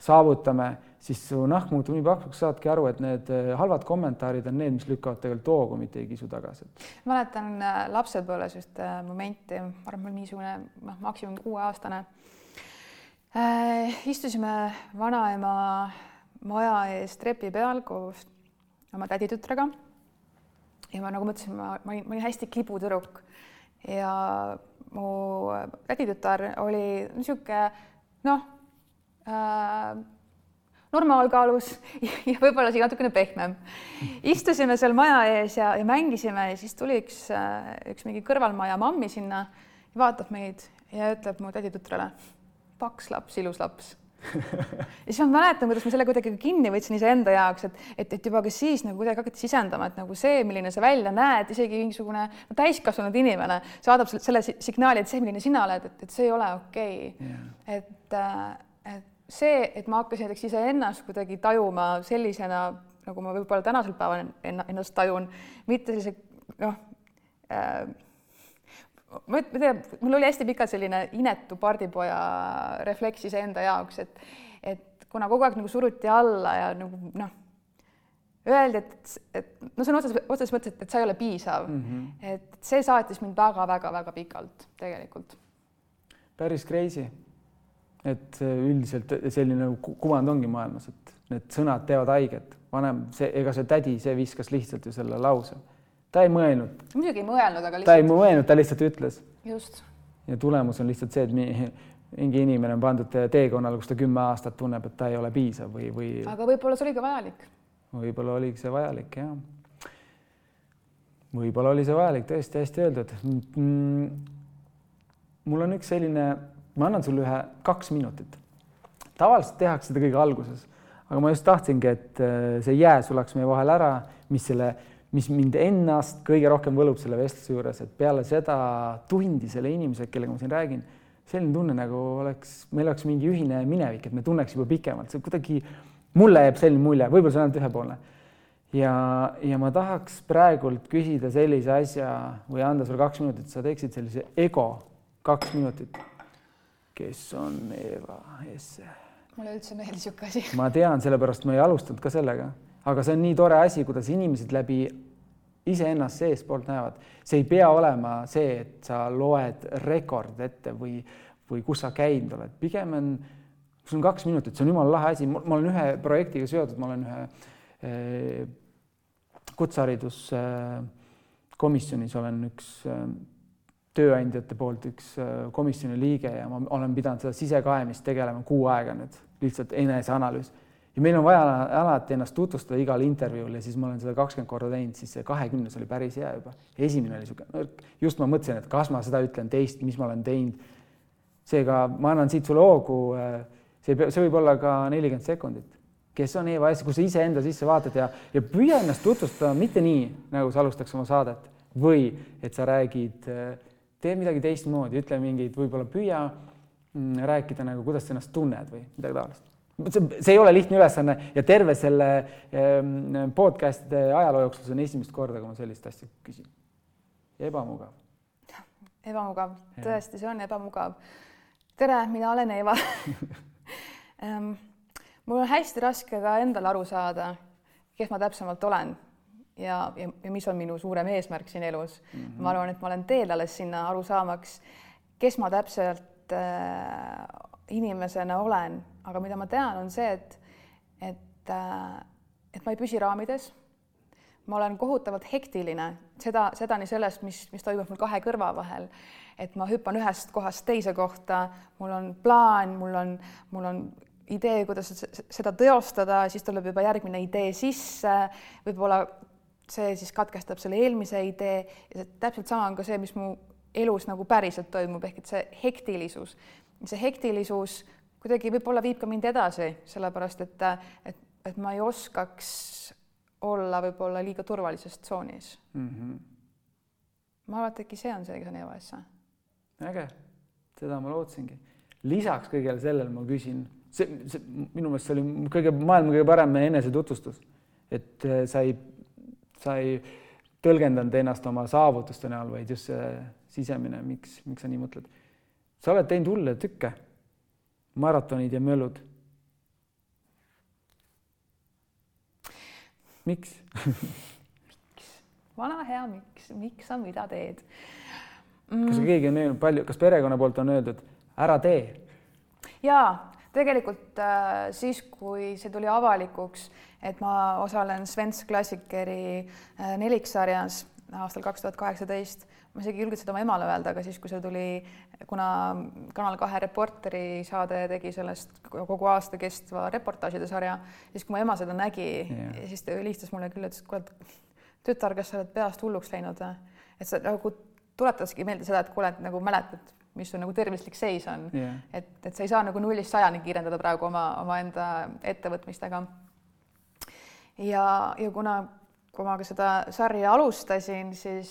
saavutame 0.00 0.70
siis 1.00 1.20
su 1.28 1.40
nahk 1.50 1.70
muutub 1.72 1.94
nii 1.94 2.04
paksuks, 2.06 2.40
saadki 2.42 2.70
aru, 2.72 2.86
et 2.90 3.00
need 3.02 3.30
äh, 3.32 3.50
halvad 3.58 3.84
kommentaarid 3.88 4.46
on 4.50 4.58
need, 4.58 4.74
mis 4.78 4.88
lükkavad 4.88 5.20
tegelikult 5.22 5.52
hoogu, 5.52 5.78
mitte 5.80 6.00
ei 6.02 6.08
kisu 6.10 6.28
tagasi. 6.30 6.66
mäletan 7.08 7.54
äh, 7.62 7.80
lapsepõlves 7.94 8.58
just 8.58 8.80
äh, 8.82 8.98
momenti, 9.06 9.60
ma 9.62 9.86
arvan, 9.86 10.02
ma 10.02 10.10
olin 10.10 10.20
niisugune 10.22 10.54
noh, 10.82 11.00
maksimum 11.04 11.38
kuueaastane 11.42 12.04
äh,. 13.36 14.08
istusime 14.10 14.54
vanaema 14.98 15.54
maja 16.44 16.80
ees 16.98 17.16
trepi 17.18 17.50
peal 17.54 17.82
koos 17.86 18.26
oma 18.94 19.08
täditütrega. 19.08 19.68
ja 20.92 21.02
ma 21.02 21.14
nagu 21.14 21.28
mõtlesin, 21.28 21.54
ma, 21.54 21.76
ma 21.84 21.94
olin, 21.94 22.04
ma 22.06 22.16
olin 22.16 22.26
hästi 22.26 22.50
kibutüdruk 22.50 23.22
ja 23.86 24.12
mu 24.92 25.08
täditütar 25.86 26.48
oli 26.64 27.08
niisugune 27.14 27.66
noh 28.26 28.46
äh, 29.28 29.98
normaalkaalus 30.94 31.70
ja 32.30 32.38
võib-olla 32.40 32.70
isegi 32.72 32.84
natukene 32.84 33.12
pehmem. 33.14 33.54
istusime 34.22 34.78
seal 34.80 34.96
maja 34.96 35.20
ees 35.34 35.58
ja, 35.60 35.74
ja 35.78 35.86
mängisime 35.88 36.50
ja 36.52 36.58
siis 36.60 36.76
tuli 36.78 37.00
üks, 37.02 37.26
äh, 37.34 37.74
üks 37.92 38.08
mingi 38.08 38.24
kõrvalmaja 38.26 38.78
mammi 38.80 39.10
sinna, 39.12 39.46
vaatab 39.98 40.32
meid 40.34 40.64
ja 40.94 41.12
ütleb 41.16 41.40
mu 41.44 41.52
täditütrele, 41.52 42.10
paks 42.80 43.10
laps, 43.12 43.40
ilus 43.42 43.60
laps 43.60 43.96
ja 45.06 45.12
siis 45.12 45.20
ma 45.22 45.28
mäletan, 45.38 45.68
kuidas 45.70 45.84
ma 45.86 45.92
selle 45.92 46.06
kuidagi 46.08 46.32
kinni 46.42 46.72
võtsin 46.74 46.96
iseenda 46.96 47.34
jaoks, 47.36 47.68
et, 47.68 47.84
et, 47.94 48.16
et 48.16 48.24
juba 48.26 48.40
ka 48.42 48.50
siis 48.52 48.82
nagu 48.86 48.98
kuidagi 48.98 49.20
hakati 49.22 49.44
sisendama, 49.44 49.90
et 49.90 50.00
nagu 50.00 50.16
see, 50.18 50.40
milline 50.48 50.72
sa 50.74 50.82
välja 50.82 51.12
näed, 51.14 51.52
isegi 51.54 51.84
mingisugune 51.84 52.24
no, 52.26 52.56
täiskasvanud 52.58 53.14
inimene 53.20 53.60
saadab 53.76 54.10
selle 54.10 54.42
signaali, 54.42 55.04
et 55.04 55.12
see, 55.12 55.22
milline 55.22 55.42
sina 55.44 55.62
oled, 55.68 55.86
et, 55.86 56.02
et 56.08 56.16
see 56.16 56.26
ei 56.26 56.34
ole 56.34 56.50
okei 56.56 56.98
okay. 57.12 57.28
yeah.. 57.28 57.46
et, 57.78 58.18
äh, 58.18 58.96
et 58.96 59.06
see, 59.28 59.72
et 59.74 59.88
ma 59.88 60.02
hakkasin 60.02 60.28
näiteks 60.28 60.44
iseennast 60.48 61.04
kuidagi 61.06 61.36
tajuma 61.42 61.88
sellisena, 62.06 62.62
nagu 63.06 63.24
ma 63.24 63.32
võib-olla 63.36 63.64
tänasel 63.64 63.94
päeval 63.98 64.28
ennast 64.44 64.94
tajun, 64.96 65.28
mitte 65.68 65.96
sellise 65.96 66.14
noh 66.62 66.76
äh,, 67.52 67.88
ma 69.26 69.40
ei 69.40 69.60
tea, 69.60 69.74
mul 70.00 70.18
oli 70.18 70.28
hästi 70.28 70.46
pikalt 70.48 70.72
selline 70.72 71.02
inetu 71.16 71.56
pardipoja 71.60 72.18
refleks 72.88 73.24
iseenda 73.28 73.64
jaoks, 73.64 74.00
et, 74.04 74.24
et 74.62 75.06
kuna 75.12 75.28
kogu 75.28 75.44
aeg 75.44 75.60
nagu 75.60 75.68
suruti 75.72 76.08
alla 76.12 76.56
ja 76.56 76.72
nagu 76.76 77.12
noh, 77.16 77.36
öeldi, 78.48 78.80
et, 78.80 79.14
et 79.36 79.54
no 79.76 79.84
sõna 79.84 80.00
otseses, 80.00 80.24
otseses 80.24 80.54
mõttes, 80.54 80.72
et, 80.72 80.82
et 80.84 80.92
sa 80.92 81.00
ei 81.00 81.08
ole 81.08 81.16
piisav 81.20 81.68
mm. 81.68 81.84
-hmm. 81.84 82.34
et 82.34 82.58
see 82.64 82.82
saatis 82.84 83.20
mind 83.20 83.36
väga-väga-väga 83.36 84.12
pikalt 84.16 84.68
tegelikult. 84.80 85.36
päris 86.36 86.64
crazy 86.66 87.08
et 88.04 88.38
üldiselt 88.42 89.12
selline 89.34 89.70
kuvand 89.82 90.30
ongi 90.30 90.50
maailmas, 90.50 90.88
et 90.88 91.14
need 91.32 91.50
sõnad 91.52 91.84
teevad 91.88 92.12
haiget. 92.14 92.56
vanem, 92.72 93.06
see, 93.16 93.30
ega 93.40 93.52
see 93.56 93.64
tädi, 93.64 93.94
see 94.02 94.12
viskas 94.16 94.50
lihtsalt 94.52 94.86
ju 94.86 94.92
selle 94.92 95.18
lause. 95.18 95.56
ta 96.12 96.22
ei 96.22 96.32
mõelnud. 96.32 96.82
muidugi 96.94 97.22
ei 97.22 97.26
mõelnud, 97.26 97.64
aga 97.64 97.82
lihtsalt. 97.82 97.90
ta 97.90 97.96
ei 97.96 98.06
mõelnud, 98.06 98.46
ta 98.46 98.56
lihtsalt 98.56 98.84
ütles. 98.86 99.20
just. 99.44 99.82
ja 100.26 100.36
tulemus 100.36 100.80
on 100.80 100.86
lihtsalt 100.86 101.12
see, 101.12 101.24
et 101.24 101.32
mingi 102.16 102.42
inimene 102.42 102.74
on 102.74 102.80
pandud 102.80 103.12
teekonnale, 103.30 103.76
kus 103.76 103.90
ta 103.90 103.98
kümme 103.98 104.20
aastat 104.30 104.56
tunneb, 104.56 104.86
et 104.86 104.96
ta 104.96 105.08
ei 105.08 105.16
ole 105.16 105.30
piisav 105.30 105.72
või, 105.72 105.90
või. 105.94 106.10
aga 106.26 106.48
võib-olla 106.48 106.78
see 106.78 106.88
oli 106.88 106.96
ka 106.96 107.04
vajalik. 107.04 107.46
võib-olla 107.92 108.36
oligi 108.40 108.62
see 108.62 108.72
vajalik, 108.72 109.16
jah. 109.16 109.88
võib-olla 111.36 111.74
oli 111.74 111.84
see 111.84 111.98
vajalik, 111.98 112.28
tõesti 112.30 112.62
hästi 112.62 112.86
öeldud 112.86 113.16
mm,. 113.22 114.06
mul 115.48 115.66
on 115.66 115.76
üks 115.76 115.92
selline 115.92 116.30
ma 116.78 116.88
annan 116.88 117.04
sulle 117.04 117.24
ühe 117.24 117.38
kaks 117.66 117.90
minutit. 117.94 118.38
tavaliselt 119.18 119.56
tehakse 119.58 119.90
seda 119.90 120.02
kõige 120.04 120.18
alguses, 120.22 120.60
aga 121.08 121.20
ma 121.20 121.32
just 121.32 121.46
tahtsingi, 121.46 121.90
et 121.90 122.20
äh, 122.22 122.60
see 122.62 122.76
jää 122.78 123.00
sulaks 123.02 123.34
meie 123.34 123.48
vahel 123.48 123.72
ära, 123.74 123.90
mis 124.30 124.44
selle, 124.46 124.68
mis 125.16 125.26
mind 125.32 125.56
ennast 125.58 126.20
kõige 126.26 126.50
rohkem 126.52 126.76
võlub 126.78 127.00
selle 127.00 127.18
vestluse 127.18 127.54
juures, 127.54 127.80
et 127.82 127.90
peale 127.98 128.22
seda 128.28 128.58
tundi 129.10 129.50
selle 129.50 129.72
inimesega, 129.74 130.12
kellega 130.12 130.34
ma 130.34 130.38
siin 130.42 130.52
räägin, 130.52 130.84
selline 131.28 131.52
tunne 131.52 131.74
nagu 131.76 132.02
oleks, 132.22 132.60
meil 132.76 132.88
oleks 132.88 133.08
mingi 133.08 133.30
ühine 133.30 133.64
minevik, 133.68 134.06
et 134.06 134.14
me 134.14 134.22
tunneks 134.24 134.54
juba 134.54 134.68
pikemalt, 134.70 135.10
see 135.12 135.24
kuidagi, 135.24 135.58
mulle 136.18 136.44
jääb 136.46 136.60
selline 136.60 136.84
mulje, 136.84 137.08
võib-olla 137.10 137.34
see 137.34 137.40
on 137.40 137.46
ainult 137.48 137.60
ühepoolne. 137.62 137.98
ja, 138.76 138.92
ja 139.42 139.58
ma 139.58 139.72
tahaks 139.74 140.20
praegult 140.28 140.86
küsida 140.92 141.32
sellise 141.32 141.72
asja 141.72 142.12
või 142.52 142.62
anda 142.64 142.86
sulle 142.86 143.00
kaks 143.00 143.24
minutit, 143.24 143.48
sa 143.50 143.64
teeksid 143.64 143.96
sellise 143.96 144.28
ego 144.36 144.68
kaks 145.26 145.52
minutit. 145.56 145.98
Kes 146.98 147.26
on 147.38 147.74
Eva 147.78 148.18
Esse? 148.54 148.86
mulle 149.38 149.52
üldse 149.54 149.74
ei 149.74 149.78
meeldi 149.78 150.00
niisugune 150.00 150.32
asi. 150.32 150.42
ma 150.58 150.66
tean, 150.74 151.02
sellepärast 151.02 151.44
ma 151.46 151.54
ei 151.54 151.60
alustanud 151.62 152.00
ka 152.02 152.10
sellega, 152.10 152.48
aga 152.90 153.04
see 153.06 153.14
on 153.14 153.22
nii 153.22 153.36
tore 153.38 153.60
asi, 153.62 153.84
kuidas 153.86 154.08
inimesed 154.10 154.50
läbi 154.54 154.80
iseennast 155.68 156.24
seestpoolt 156.24 156.66
näevad. 156.68 156.92
see 157.24 157.38
ei 157.42 157.46
pea 157.46 157.68
olema 157.70 158.26
see, 158.26 158.60
et 158.64 158.84
sa 158.88 159.10
loed 159.12 159.64
rekord 159.84 160.40
ette 160.42 160.72
või, 160.74 161.04
või 161.50 161.62
kus 161.66 161.80
sa 161.84 161.90
käinud 161.94 162.32
oled, 162.38 162.52
pigem 162.60 162.92
on, 162.98 163.06
sul 163.84 163.98
on 164.00 164.04
kaks 164.08 164.22
minutit, 164.28 164.54
see 164.56 164.64
on 164.66 164.72
jumala 164.72 164.90
lahe 164.96 165.08
asi, 165.14 165.24
ma 165.30 165.54
olen 165.54 165.70
ühe 165.70 165.86
projektiga 166.02 166.46
seotud, 166.50 166.78
ma 166.80 166.84
olen 166.90 167.02
ühe 167.06 167.20
eh, 167.86 168.42
kutsehariduskomisjonis 169.58 172.12
eh, 172.14 172.20
olen 172.22 172.36
üks 172.50 172.66
eh, 172.88 172.92
tööandjate 173.98 174.54
poolt 174.58 174.86
üks 174.92 175.10
komisjoni 175.52 175.98
liige 175.98 176.30
ja 176.30 176.46
ma 176.48 176.62
olen 176.76 176.94
pidanud 176.94 177.24
seda 177.24 177.34
sisekaemist 177.36 178.04
tegelema 178.06 178.44
kuu 178.46 178.66
aega 178.70 178.94
nüüd, 178.96 179.18
lihtsalt 179.42 179.74
eneseanalüüs 179.74 180.52
ja 180.98 181.02
meil 181.02 181.16
on 181.16 181.24
vaja 181.24 181.42
alati 181.80 182.16
ennast 182.16 182.34
tutvustada 182.34 182.78
igal 182.82 183.02
intervjuul 183.06 183.54
ja 183.54 183.60
siis 183.62 183.76
ma 183.78 183.86
olen 183.86 184.00
seda 184.02 184.16
kakskümmend 184.18 184.48
korda 184.50 184.70
teinud, 184.72 184.98
siis 184.98 185.12
see 185.14 185.22
kahekümnes 185.26 185.76
oli 185.78 185.86
päris 185.86 186.16
hea 186.18 186.32
juba. 186.34 186.50
esimene 186.74 187.14
oli 187.14 187.22
niisugune 187.22 187.54
nõrk, 187.54 187.84
just 188.02 188.18
ma 188.18 188.26
mõtlesin, 188.26 188.58
et 188.58 188.66
kas 188.72 188.90
ma 188.90 189.02
seda 189.06 189.20
ütlen 189.22 189.46
teist, 189.52 189.84
mis 189.86 189.98
ma 189.98 190.08
olen 190.08 190.24
teinud. 190.26 190.58
seega 191.46 191.84
ma 191.88 192.10
annan 192.16 192.28
siit 192.28 192.50
sulle 192.50 192.60
hoogu, 192.60 192.98
äh, 193.14 193.44
see, 193.86 193.94
see 193.94 194.24
võib 194.26 194.40
olla 194.40 194.56
ka 194.58 194.72
nelikümmend 194.90 195.24
sekundit. 195.24 195.78
kes 196.18 196.34
on 196.36 196.48
Eva 196.48 196.74
S, 196.74 196.82
kui 196.82 196.94
sa 196.94 197.02
iseenda 197.02 197.42
sisse 197.46 197.66
vaatad 197.66 197.94
ja, 197.94 198.08
ja 198.34 198.42
püüa 198.42 198.82
ennast 198.82 199.06
tutvustada 199.06 199.54
mitte 199.54 199.80
nii, 199.80 200.08
nagu 200.34 200.50
sa 200.50 200.64
alustaks 200.64 200.94
oma 200.98 201.06
saadet 201.06 201.46
või 201.78 202.10
et 202.42 202.54
sa 202.54 202.66
räägid, 202.66 203.30
äh, 203.30 203.54
tee 204.02 204.14
midagi 204.18 204.42
teistmoodi, 204.42 205.00
ütle 205.02 205.18
mingeid, 205.22 205.54
võib-olla 205.58 205.86
püüa 205.90 206.24
mm, 206.28 207.22
rääkida 207.28 207.66
nagu, 207.66 207.84
kuidas 207.86 208.06
sa 208.06 208.14
ennast 208.14 208.32
tunned 208.34 208.70
või 208.72 208.84
midagi 208.96 209.16
taolist 209.16 209.48
see, 209.86 210.20
see 210.20 210.32
ei 210.34 210.38
ole 210.38 210.52
lihtne 210.54 210.78
ülesanne 210.78 211.16
ja 211.34 211.42
terve 211.46 211.74
selle 211.78 212.08
ehm, 212.52 213.32
podcast'ide 213.34 214.08
ajaloo 214.14 214.46
jooksul 214.46 214.66
see 214.66 214.76
on 214.76 214.84
esimest 214.84 215.12
korda, 215.14 215.40
kui 215.40 215.50
ma 215.50 215.58
sellist 215.58 215.86
asja 215.86 216.08
küsin. 216.26 216.46
ebamugav. 217.38 217.92
ebamugav, 219.10 219.54
tõesti, 219.82 220.20
see 220.20 220.30
on 220.30 220.42
ebamugav. 220.46 220.96
tere, 221.78 222.00
mina 222.10 222.32
olen 222.32 222.54
Eva 222.58 222.74
ehm, 224.26 224.54
mul 225.26 225.44
on 225.44 225.52
hästi 225.52 225.84
raske 225.84 226.22
ka 226.22 226.38
endal 226.42 226.72
aru 226.72 226.84
saada, 226.88 227.34
kes 227.98 228.10
ma 228.10 228.18
täpsemalt 228.22 228.64
olen 228.64 228.96
ja, 229.58 229.92
ja, 229.96 230.10
ja 230.24 230.30
mis 230.30 230.48
on 230.48 230.56
minu 230.56 230.78
suurem 230.78 231.06
eesmärk 231.06 231.48
siin 231.48 231.62
elus 231.62 232.02
mm. 232.12 232.20
-hmm. 232.20 232.42
ma 232.42 232.50
arvan, 232.50 232.68
et 232.68 232.80
ma 232.80 232.86
olen 232.92 233.04
teel 233.04 233.30
alles 233.30 233.56
sinna 233.56 233.88
aru 233.88 234.02
saamaks, 234.02 234.60
kes 235.18 235.38
ma 235.38 235.50
täpselt 235.50 236.32
äh, 236.32 237.26
inimesena 237.68 238.38
olen 238.38 238.82
aga 239.08 239.22
mida 239.24 239.38
ma 239.40 239.46
tean, 239.48 239.80
on 239.80 239.92
see, 239.92 240.08
et, 240.16 240.36
et, 241.00 241.52
äh, 241.52 241.96
et 242.54 242.64
ma 242.64 242.74
ei 242.74 242.80
püsi 242.80 243.00
raamides. 243.00 243.52
ma 244.48 244.56
olen 244.56 244.78
kohutavalt 244.80 245.26
hektiline, 245.28 245.86
seda, 246.24 246.46
seda 246.56 246.78
nii 246.80 246.88
sellest, 246.88 247.20
mis, 247.20 247.42
mis 247.52 247.64
toimub 247.66 247.90
mul 247.92 247.98
kahe 248.00 248.16
kõrva 248.24 248.46
vahel, 248.56 248.86
et 249.36 249.58
ma 249.60 249.66
hüppan 249.68 249.98
ühest 250.00 250.32
kohast 250.32 250.64
teise 250.64 250.94
kohta, 250.96 251.42
mul 251.76 251.92
on 251.92 252.06
plaan, 252.24 252.72
mul 252.80 252.96
on, 252.96 253.12
mul 253.52 253.66
on 253.68 253.82
idee, 254.32 254.62
kuidas 254.64 254.88
seda 255.04 255.52
teostada, 255.52 256.22
siis 256.32 256.46
tuleb 256.46 256.70
juba 256.70 256.86
järgmine 256.86 257.20
idee 257.26 257.52
sisse, 257.52 258.14
võib-olla 258.64 259.02
see 259.72 259.96
siis 259.96 260.12
katkestab 260.16 260.60
selle 260.62 260.78
eelmise 260.80 261.20
idee 261.26 261.60
ja 261.94 262.06
täpselt 262.20 262.48
sama 262.48 262.66
on 262.70 262.76
ka 262.78 262.86
see, 262.86 262.98
mis 262.98 263.14
mu 263.14 263.34
elus 263.74 264.06
nagu 264.08 264.24
päriselt 264.24 264.70
toimub, 264.72 265.04
ehk 265.04 265.20
et 265.20 265.30
see 265.30 265.42
hektilisus, 265.62 266.34
see 266.84 267.00
hektilisus 267.00 267.82
kuidagi 268.22 268.52
võib-olla 268.56 268.82
viib 268.82 268.98
ka 269.00 269.08
mind 269.10 269.28
edasi, 269.30 269.70
sellepärast 269.88 270.42
et, 270.46 270.64
et, 271.12 271.20
et 271.46 271.60
ma 271.62 271.74
ei 271.76 271.82
oskaks 271.84 272.48
olla 273.46 273.82
võib-olla 273.84 274.22
liiga 274.24 274.42
turvalises 274.42 274.98
tsoonis 274.98 275.52
mm. 275.74 275.88
-hmm. 275.88 276.18
ma 277.46 277.60
arvan, 277.60 277.72
et 277.72 277.80
äkki 277.84 277.96
see 277.96 278.14
on 278.14 278.26
see, 278.26 278.38
kes 278.40 278.48
on 278.50 278.56
EOS. 278.56 278.92
äge, 279.90 280.08
seda 280.80 281.00
ma 281.00 281.12
lootsingi. 281.12 281.58
lisaks 282.02 282.50
kõigele 282.50 282.80
sellele 282.80 283.10
ma 283.10 283.22
küsin, 283.26 283.66
see, 283.90 284.22
see 284.26 284.42
minu 284.74 284.90
meelest 284.90 285.06
see 285.06 285.14
oli 285.18 285.48
kõige, 285.54 285.70
maailma 285.70 286.16
kõige 286.16 286.26
parem 286.26 286.56
enesetutvustus, 286.56 287.40
et 287.90 288.24
äh, 288.24 288.42
sa 288.46 288.64
ei, 288.66 288.74
sa 289.62 289.76
ei 289.82 289.98
tõlgendanud 290.64 291.14
ennast 291.14 291.46
oma 291.46 291.66
saavutuste 291.70 292.30
näol, 292.30 292.50
vaid 292.56 292.70
just 292.70 292.90
see 292.90 293.10
sisemine, 293.52 294.00
miks, 294.04 294.40
miks 294.46 294.64
sa 294.64 294.70
nii 294.70 294.80
mõtled. 294.80 295.06
sa 295.78 295.92
oled 295.92 296.08
teinud 296.10 296.32
hulle 296.32 296.54
tükke 296.58 296.92
maratonid 297.98 298.52
ja 298.52 298.60
möllud. 298.60 298.98
miks 303.28 303.54
miks? 303.86 305.08
vana 305.56 305.84
hea 305.84 306.06
miks, 306.06 306.50
miks 306.56 306.86
sa 306.88 306.96
mida 306.96 307.26
teed 307.28 307.60
mm.? 308.70 308.86
kas 308.88 309.00
keegi 309.04 309.28
on 309.28 309.40
öelnud 309.42 309.60
palju, 309.60 309.84
kas 309.84 310.00
perekonna 310.00 310.38
poolt 310.40 310.58
on 310.62 310.72
öeldud, 310.76 311.02
ära 311.36 311.58
tee? 311.62 311.82
jaa, 312.82 313.32
tegelikult 313.52 314.18
äh, 314.22 314.70
siis, 314.76 315.02
kui 315.02 315.56
see 315.60 315.72
tuli 315.74 315.90
avalikuks, 315.90 316.68
et 317.02 317.20
ma 317.20 317.32
osalen 317.62 318.06
Svensk 318.06 318.48
Klassikeri 318.48 319.46
äh, 319.46 319.96
neliksarjas 320.00 320.86
aastal 321.18 321.42
kaks 321.42 321.62
tuhat 321.64 321.76
kaheksateist 321.76 322.46
ma 322.78 322.84
isegi 322.84 323.00
ei 323.00 323.04
julgenud 323.04 323.20
seda 323.20 323.32
oma 323.32 323.42
emale 323.42 323.66
öelda, 323.66 323.92
aga 323.92 324.02
siis, 324.06 324.18
kui 324.22 324.30
see 324.30 324.40
tuli, 324.42 324.64
kuna 325.26 325.46
Kanal 326.14 326.36
kahe 326.38 326.60
Reporteri 326.62 327.42
saade 327.46 327.80
tegi 327.90 328.12
sellest 328.14 328.60
kogu 328.70 329.08
aasta 329.10 329.40
kestva 329.40 329.88
reportaažide 329.94 330.46
sarja, 330.50 330.76
siis 331.12 331.26
kui 331.26 331.34
mu 331.34 331.40
ema 331.42 331.56
seda 331.58 331.74
nägi 331.76 332.08
yeah., 332.20 332.60
siis 332.70 332.84
ta 332.86 332.94
helistas 332.94 333.32
mulle 333.34 333.50
küll, 333.50 333.66
ütles, 333.66 333.82
et 333.82 333.90
kuule, 333.90 334.36
tütar, 334.86 335.16
kas 335.18 335.32
sa 335.32 335.40
oled 335.40 335.50
peast 335.54 335.82
hulluks 335.82 336.12
läinud 336.14 336.38
või? 336.44 336.76
et 336.98 337.10
sa 337.10 337.20
nagu 337.24 337.52
tuletaski 337.98 338.46
meelde 338.46 338.66
seda, 338.68 338.84
et 338.84 338.92
kuule, 338.94 339.10
et 339.10 339.18
nagu 339.24 339.40
mäletad, 339.42 339.90
mis 340.18 340.30
su 340.30 340.38
nagu 340.38 340.54
tervislik 340.54 340.94
seis 340.98 341.26
on 341.30 341.48
yeah., 341.50 341.80
et, 341.92 342.14
et 342.22 342.30
sa 342.30 342.46
ei 342.46 342.52
saa 342.52 342.62
nagu 342.68 342.82
nullist 342.82 343.10
sajani 343.14 343.42
kiirendada 343.42 343.80
praegu 343.80 344.06
oma, 344.06 344.28
omaenda 344.44 345.08
ettevõtmistega. 345.34 346.04
Ja, 347.58 348.14
ja 348.18 348.30
kuna 348.30 348.58
kui 349.18 349.26
ma 349.26 349.34
ka 349.38 349.44
seda 349.46 349.68
sarja 349.90 350.30
alustasin, 350.32 351.10
siis 351.18 351.50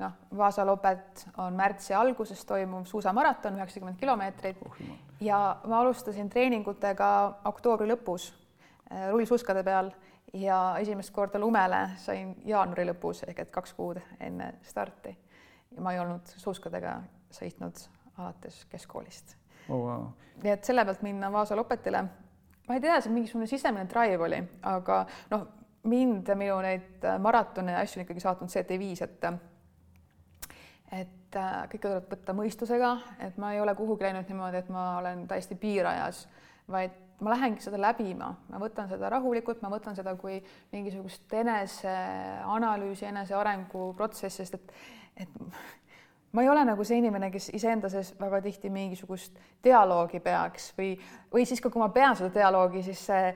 noh, 0.00 0.14
Vaasa 0.36 0.64
Lopet 0.64 1.26
on 1.44 1.56
märtsi 1.58 1.94
alguses 1.94 2.40
toimuv 2.48 2.86
suusamaraton, 2.88 3.58
üheksakümmend 3.60 4.00
kilomeetrit 4.00 4.62
oh, 4.64 4.80
ja 5.20 5.40
ma 5.68 5.82
alustasin 5.82 6.30
treeningutega 6.32 7.10
oktoobri 7.52 7.88
lõpus 7.92 8.30
äh, 8.32 9.10
rullsuskade 9.12 9.64
peal 9.66 9.92
ja 10.32 10.60
esimest 10.80 11.12
korda 11.12 11.40
lumele 11.40 11.82
sain 12.00 12.34
jaanuari 12.48 12.88
lõpus 12.90 13.24
ehk 13.28 13.44
et 13.44 13.52
kaks 13.52 13.76
kuud 13.76 14.00
enne 14.20 14.54
starti. 14.64 15.16
ja 15.76 15.82
ma 15.84 15.92
ei 15.92 16.00
olnud 16.00 16.32
suuskadega 16.36 17.00
sõitnud 17.30 17.88
alates 18.16 18.64
keskkoolist 18.72 19.36
oh,. 19.68 19.76
Wow. 19.76 20.06
nii 20.42 20.52
et 20.52 20.64
selle 20.64 20.84
pealt 20.84 21.04
minna 21.04 21.32
Vaasa 21.32 21.56
Lopetile, 21.56 22.04
ma 22.66 22.74
ei 22.74 22.82
tea, 22.82 23.00
see 23.00 23.14
mingisugune 23.14 23.46
sisemine 23.50 23.86
drive 23.90 24.24
oli, 24.26 24.40
aga 24.66 25.04
noh 25.30 25.46
mind 25.86 26.28
ja 26.28 26.36
minu 26.36 26.58
neid 26.64 27.04
äh, 27.04 27.18
maratone 27.22 27.72
ja 27.72 27.82
asju 27.84 28.00
on 28.00 28.06
ikkagi 28.06 28.22
saatnud 28.24 28.52
see 28.52 28.64
TV5, 28.66 29.06
et 29.06 29.28
et 30.96 31.36
äh, 31.36 31.54
kõike 31.70 31.88
tuleb 31.88 32.10
võtta 32.10 32.34
mõistusega, 32.36 32.92
et 33.26 33.38
ma 33.42 33.52
ei 33.54 33.60
ole 33.60 33.74
kuhugi 33.78 34.06
läinud 34.06 34.28
niimoodi, 34.30 34.62
et 34.62 34.68
ma 34.70 34.96
olen 35.00 35.26
täiesti 35.30 35.58
piirajas, 35.58 36.26
vaid 36.70 36.94
ma 37.20 37.32
lähengi 37.32 37.64
seda 37.64 37.80
läbima, 37.80 38.28
ma 38.50 38.60
võtan 38.60 38.90
seda 38.90 39.08
rahulikult, 39.12 39.62
ma 39.64 39.70
võtan 39.72 39.96
seda 39.96 40.14
kui 40.20 40.36
mingisugust 40.72 41.32
eneseanalüüsi, 41.32 43.06
enesearengu 43.08 43.88
protsessi, 43.96 44.44
sest 44.44 44.58
et, 44.58 44.72
et 45.24 45.38
ma 46.36 46.44
ei 46.44 46.50
ole 46.52 46.66
nagu 46.68 46.84
see 46.84 47.00
inimene, 47.00 47.30
kes 47.32 47.48
iseenda 47.56 47.88
sees 47.88 48.12
väga 48.20 48.42
tihti 48.44 48.68
mingisugust 48.72 49.38
dialoogi 49.64 50.20
peaks 50.20 50.68
või, 50.76 50.90
või 51.32 51.46
siis 51.48 51.62
kui 51.64 51.80
ma 51.80 51.88
pean 51.94 52.16
seda 52.18 52.28
dialoogi, 52.34 52.82
siis 52.84 53.06
see 53.08 53.30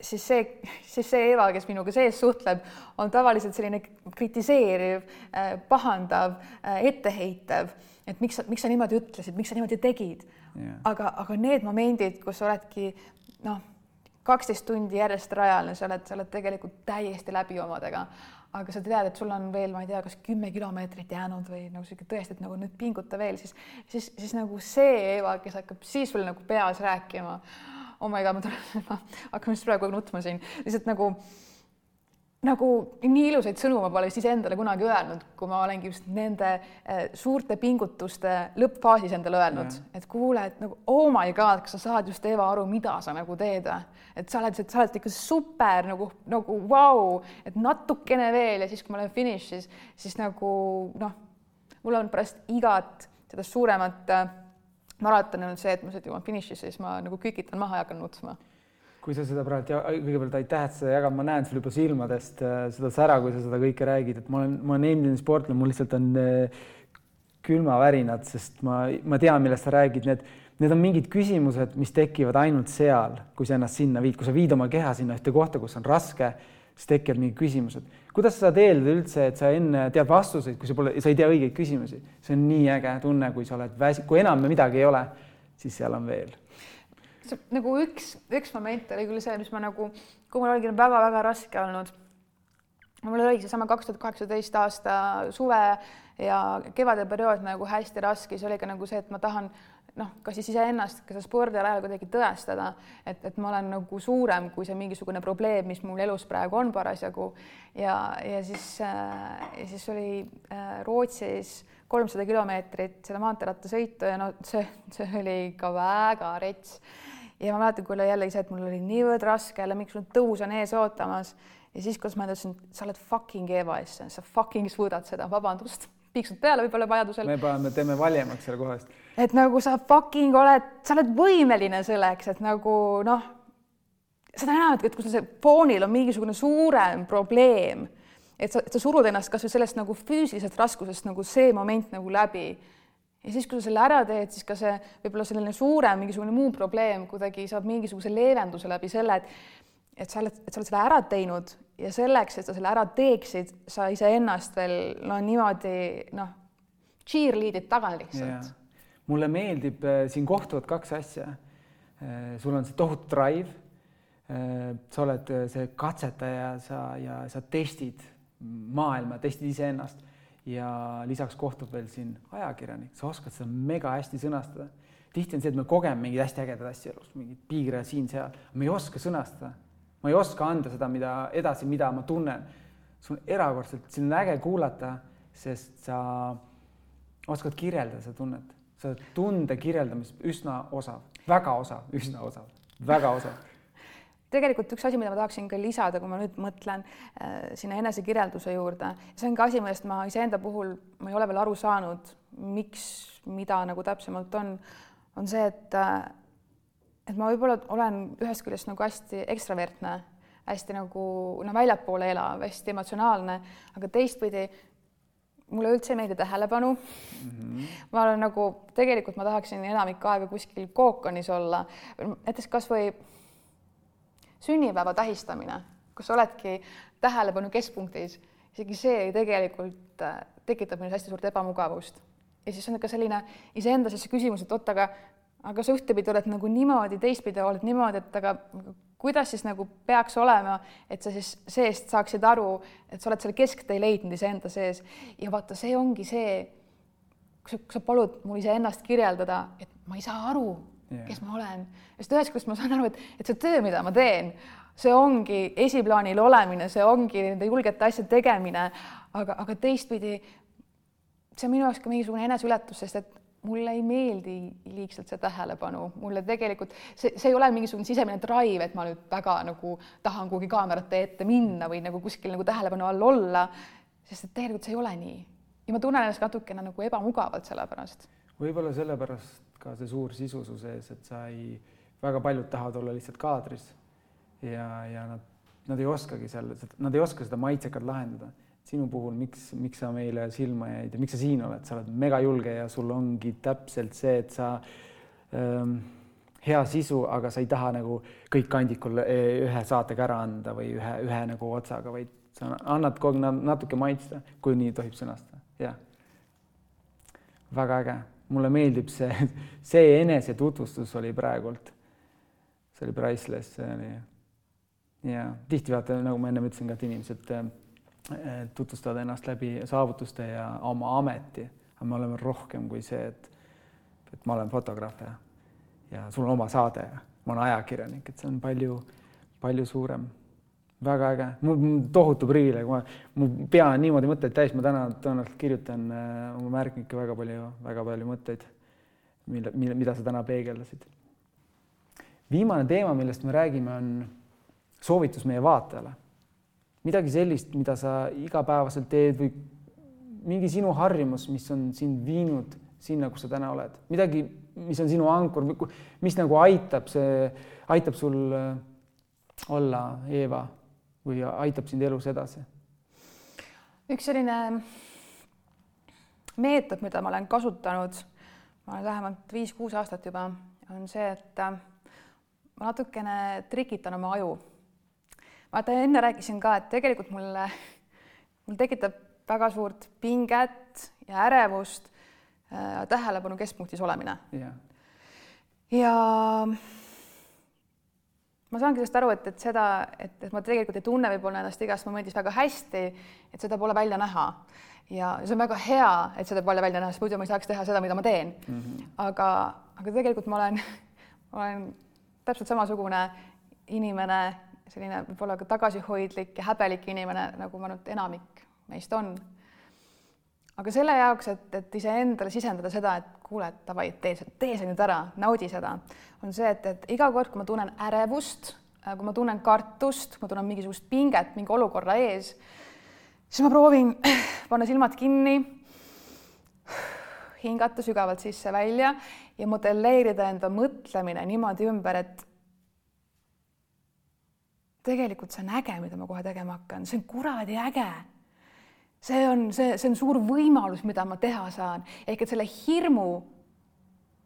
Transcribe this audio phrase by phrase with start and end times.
[0.00, 0.42] siis see,
[0.86, 2.60] siis see Eva, kes minuga sees suhtleb,
[3.02, 3.80] on tavaliselt selline
[4.14, 7.72] kritiseeriv, äh, pahandav, äh, etteheitev,
[8.06, 10.22] et miks sa, miks sa niimoodi ütlesid, miks sa niimoodi tegid.
[10.58, 10.78] Yeah..
[10.88, 12.88] aga, aga need momendid, kus sa oledki
[13.44, 13.60] noh,
[14.26, 18.06] kaksteist tundi järjest rajal ja sa oled, sa oled tegelikult täiesti läbi omadega,
[18.56, 21.66] aga sa tead, et sul on veel, ma ei tea, kas kümme kilomeetrit jäänud või
[21.72, 23.52] nagu sihuke tõesti, et nagu nüüd pinguta veel, siis,
[23.92, 27.38] siis, siis nagu see Eva, kes hakkab siis sul nagu peas rääkima.
[28.00, 29.00] Oh my god, ma tulen, ma
[29.34, 31.12] hakkan just praegu nutma siin, lihtsalt nagu
[32.46, 32.66] nagu
[33.02, 37.08] nii ilusaid sõnu ma pole vist iseendale kunagi öelnud, kui ma olengi just nende äh,
[37.18, 42.10] suurte pingutuste lõppfaasis endale öelnud, et kuule, et nagu oh my god, kas sa saad
[42.12, 43.66] just Eva aru, mida sa nagu teed
[44.18, 47.14] et sa oled, sa oled ikka super nagu, nagu vau wow,,
[47.46, 49.66] et natukene veel ja siis, kui ma olen finišis,
[49.98, 50.50] siis nagu
[50.98, 51.16] noh,
[51.82, 54.28] mul on pärast igat seda suuremat äh,
[55.02, 57.98] maratoni olnud see, et ma lihtsalt jõuan finišisse, siis ma nagu kükitan maha ja hakkan
[58.02, 58.38] nutsma
[59.08, 62.56] kui sa seda praegu kõigepealt aitäh, et sa jagad, ma näen sul juba silmadest äh,
[62.76, 65.70] seda sära, kui sa seda kõike räägid, et ma olen, ma olen endine sportlane, mul
[65.70, 66.58] lihtsalt on äh,
[67.48, 70.26] külmavärinad, sest ma, ma tean, millest sa räägid, need,
[70.60, 74.34] need on mingid küsimused, mis tekivad ainult seal, kui sa ennast sinna viid, kui sa
[74.36, 76.28] viid oma keha sinna ühte kohta, kus on raske,
[76.76, 77.86] siis tekivad mingid küsimused.
[78.12, 81.16] kuidas sa saad eeldada üldse, et sa enne tead vastuseid, kui sa pole, sa ei
[81.16, 84.82] tea õigeid küsimusi, see on nii äge tunne, kui sa oled väsi-, kui enam midagi
[84.82, 85.00] ei ole,
[85.56, 86.36] siis seal on veel
[87.54, 89.90] nagu üks, üks moment oli küll see, mis ma nagu,
[90.30, 91.94] kui mul oligi väga-väga raske olnud.
[93.02, 94.92] mul oligi seesama kaks tuhat kaheksateist aasta
[95.30, 95.62] suve
[96.18, 96.38] ja
[96.74, 99.50] kevade periood nagu hästi raske, siis oli ka nagu see, et ma tahan
[99.98, 102.72] noh, kas siis iseennast ka spordialal kuidagi tõestada,
[103.06, 106.72] et, et ma olen nagu suurem kui see mingisugune probleem, mis mul elus praegu on
[106.74, 107.32] parasjagu.
[107.74, 110.10] ja, ja siis äh,, ja siis oli
[110.52, 116.78] äh, Rootsis kolmsada kilomeetrit seda maanteerattasõitu ja no see, see oli ikka väga rets
[117.40, 120.42] ja ma mäletan, kui oli jälle ise, et mul oli niivõrd raske, jälle mingisugune tõus
[120.44, 121.34] on ees ootamas
[121.74, 125.88] ja siis, kuidas ma ütlesin, sa oled fucking Eva Essen, sa fucking suudad seda, vabandust,
[126.14, 127.28] piiksud peale võib-olla vajadusel.
[127.28, 128.94] me paneme, teeme valjemaks selle kohast.
[129.16, 132.74] et nagu sa fucking oled, sa oled võimeline selleks, et nagu
[133.06, 133.28] noh,
[134.34, 137.86] seda enam, et, et kui sul see foonil on mingisugune suurem probleem,
[138.38, 142.10] et sa, et sa surud ennast kasvõi sellest nagu füüsilisest raskusest nagu see moment nagu
[142.10, 142.50] läbi
[143.24, 146.52] ja siis, kui sa selle ära teed, siis ka see võib-olla selline suurem mingisugune muu
[146.54, 149.56] probleem kuidagi saab mingisuguse leevenduse läbi selle, et
[149.98, 151.52] et sa oled, et sa oled selle ära teinud
[151.82, 155.74] ja selleks, et sa selle ära teeksid, sa iseennast veel no niimoodi
[156.14, 156.30] noh,
[157.08, 158.52] cheerlead'id taga lihtsalt.
[159.08, 161.30] mulle meeldib, äh, siin kohtuvad kaks asja.
[162.02, 163.48] Äh, sul on see tohutu drive.
[164.28, 168.04] Äh, sa oled see katsetaja, sa ja sa testid
[168.38, 170.04] maailma, testid iseennast
[170.48, 170.68] ja
[171.06, 174.68] lisaks kohtub veel siin ajakirjanik, sa oskad seda mega hästi sõnastada.
[175.12, 178.64] tihti on see, et me kogeme mingeid hästi ägedaid asju elus, mingeid piire siin-seal, me
[178.64, 179.52] ei oska sõnastada.
[180.02, 182.46] ma ei oska anda seda, mida edasi, mida ma tunnen.
[183.00, 184.98] sul on erakordselt, sind on äge kuulata,
[185.32, 186.36] sest sa
[187.28, 192.48] oskad kirjeldada seda tunnet, sa oled tunde kirjeldamist üsna osav, väga osav, üsna osav,
[192.86, 193.47] väga osav
[194.30, 198.52] tegelikult üks asi, mida ma tahaksin ka lisada, kui ma nüüd mõtlen äh, sinna enesekirjelduse
[198.52, 202.14] juurde, see on ka asi, millest ma iseenda puhul, ma ei ole veel aru saanud,
[202.56, 202.84] miks,
[203.26, 204.54] mida nagu täpsemalt on,
[205.16, 206.02] on see, et äh,
[207.08, 209.94] et ma võib-olla olen ühest küljest nagu hästi ekstravertne,
[210.48, 211.04] hästi nagu
[211.44, 213.38] noh, väljapoole elav, hästi emotsionaalne,
[213.76, 214.44] aga teistpidi
[215.56, 217.28] mulle üldse ei meeldi tähelepanu mm.
[217.30, 217.68] -hmm.
[217.92, 221.64] ma olen nagu tegelikult ma tahaksin enamik aega kuskil kookonis olla,
[222.26, 222.90] näiteks kasvõi
[224.40, 225.60] sünnipäeva tähistamine,
[225.96, 226.60] kus oledki
[227.00, 228.18] tähelepanu keskpunktis,
[228.54, 232.00] isegi see tegelikult äh, tekitab minus hästi suurt ebamugavust.
[232.46, 233.22] ja siis on ka selline
[233.54, 234.88] iseenda sees küsimus, et oot, aga
[235.46, 238.34] aga sa ühtepidi oled nagu niimoodi, teistpidi oled niimoodi, et aga
[238.98, 240.58] kuidas siis nagu peaks olema,
[240.90, 242.58] et sa siis seest saaksid aru,
[242.90, 244.82] et sa oled selle kesktee leidnud iseenda sees
[245.18, 246.32] ja vaata, see ongi see,
[247.46, 250.50] kui sa palud mul iseennast kirjeldada, et ma ei saa aru,
[250.92, 251.04] yeah.
[251.08, 251.66] kes ma olen.
[251.98, 254.32] sest ühest küljest ma saan aru, et, et see töö, mida ma teen,
[254.78, 258.68] see ongi esiplaanil olemine, see ongi nende julgete asjade tegemine,
[259.18, 260.18] aga, aga teistpidi
[261.38, 263.16] see on minu jaoks ka mingisugune eneseületus, sest et
[263.46, 264.36] mulle ei meeldi
[264.74, 269.04] liigselt see tähelepanu, mulle tegelikult see, see ei ole mingisugune sisemine drive, et ma nüüd
[269.10, 273.46] väga nagu tahan kuhugi kaamerate ette minna või nagu kuskil nagu tähelepanu all olla,
[274.08, 275.18] sest et tegelikult see ei ole nii.
[275.68, 278.08] ja ma tunnen ennast natukene nagu ebamugavalt selle pärast.
[278.40, 281.56] võib-olla sellepärast ka see suur sisu su sees, et sa ei,
[282.02, 283.64] väga paljud tahavad olla lihtsalt kaadris
[284.42, 285.24] ja, ja nad,
[285.66, 288.30] nad ei oskagi seal, nad ei oska seda maitsekalt lahendada.
[288.68, 291.86] sinu puhul, miks, miks sa meile silma jäid ja miks sa siin oled, sa oled
[291.88, 294.50] megajulge ja sul ongi täpselt see, et sa
[295.32, 295.78] ähm,
[296.44, 297.96] hea sisu, aga sa ei taha nagu
[298.28, 303.00] kõik kandikul e, ühe saatega ära anda või ühe, ühe nagu otsaga, vaid sa annad
[303.00, 305.80] kogu aeg natuke maitsta, kui nii tohib sõnastada, jah.
[307.56, 307.96] väga äge
[308.28, 309.28] mulle meeldib see,
[309.72, 311.72] see enesetutvustus oli praegult,
[312.76, 313.92] see oli priceless, see oli
[315.12, 317.48] ja tihti vaata, nagu ma ennem ütlesin ka, et inimesed äh,
[318.54, 323.30] tutvustavad ennast läbi saavutuste ja oma ameti, aga me oleme rohkem kui see, et,
[324.12, 325.12] et ma olen fotograaf ja,
[325.90, 328.78] ja sul on oma saade ja ma olen ajakirjanik, et see on palju,
[329.40, 330.06] palju suurem,
[330.84, 332.78] väga äge, mul tohutu privileeg, ma,
[333.18, 337.48] mu pea on niimoodi mõtteid täis, ma täna tõenäoliselt kirjutan äh, oma märkmikke väga palju,
[337.64, 338.44] väga palju mõtteid,
[339.34, 340.84] mille, mille, mida sa täna peegeldasid.
[342.30, 344.04] viimane teema, millest me räägime, on
[344.80, 345.96] soovitus meie vaatajale.
[346.86, 349.32] midagi sellist, mida sa igapäevaselt teed või
[350.28, 354.22] mingi sinu harjumus, mis on sind viinud sinna, kus sa täna oled, midagi,
[354.54, 355.42] mis on sinu ankur,
[356.00, 357.26] mis nagu aitab, see
[357.66, 358.54] aitab sul äh,
[359.48, 360.44] olla Eeva
[361.08, 362.44] või aitab sind elus edasi?
[363.88, 364.36] üks selline
[366.36, 367.96] meetod, mida ma olen kasutanud,
[368.66, 370.28] ma olen vähemalt viis-kuus aastat juba,
[370.70, 371.56] on see, et äh,
[372.60, 374.36] ma natukene trikitan oma aju.
[375.52, 377.48] vaata, enne rääkisin ka, et tegelikult mulle,
[378.46, 381.88] mul tekitab väga suurt pinget ja ärevust
[382.52, 384.52] äh, tähelepanu keskpunktis olemine yeah..
[385.70, 385.94] ja
[388.50, 389.64] ma saangi sellest aru, et, et seda,
[389.98, 392.84] et, et ma tegelikult ei tunne võib-olla ennast igas momendis väga hästi,
[393.34, 394.26] et seda pole välja näha.
[394.90, 397.46] ja see on väga hea, et seda pole välja näha, sest muidu ma ei saaks
[397.46, 398.60] teha seda, mida ma teen mm.
[398.60, 398.90] -hmm.
[399.04, 399.28] aga,
[399.76, 400.60] aga tegelikult ma olen,
[401.32, 401.74] ma olen
[402.24, 403.10] täpselt samasugune
[403.66, 404.20] inimene,
[404.68, 409.14] selline võib-olla ka tagasihoidlik ja häbelik inimene, nagu ma nüüd enamik meist on
[410.58, 414.56] aga selle jaoks, et, et iseendale sisendada seda, et kuule, et davai, tee see, tee
[414.58, 415.76] see nüüd ära, naudi seda,
[416.24, 420.16] on see, et, et iga kord, kui ma tunnen ärevust, äh, kui ma tunnen kartust,
[420.16, 422.32] kui ma tunnen mingisugust pinget mingi olukorra ees,
[423.28, 423.94] siis ma proovin
[424.50, 425.38] panna silmad kinni,
[427.44, 428.92] hingata sügavalt sisse-välja
[429.38, 432.26] ja modelleerida enda mõtlemine niimoodi ümber, et
[434.88, 437.86] tegelikult see on äge, mida ma kohe tegema hakkan, see on kuradi äge
[439.00, 443.08] see on see, see on suur võimalus, mida ma teha saan, ehk et selle hirmu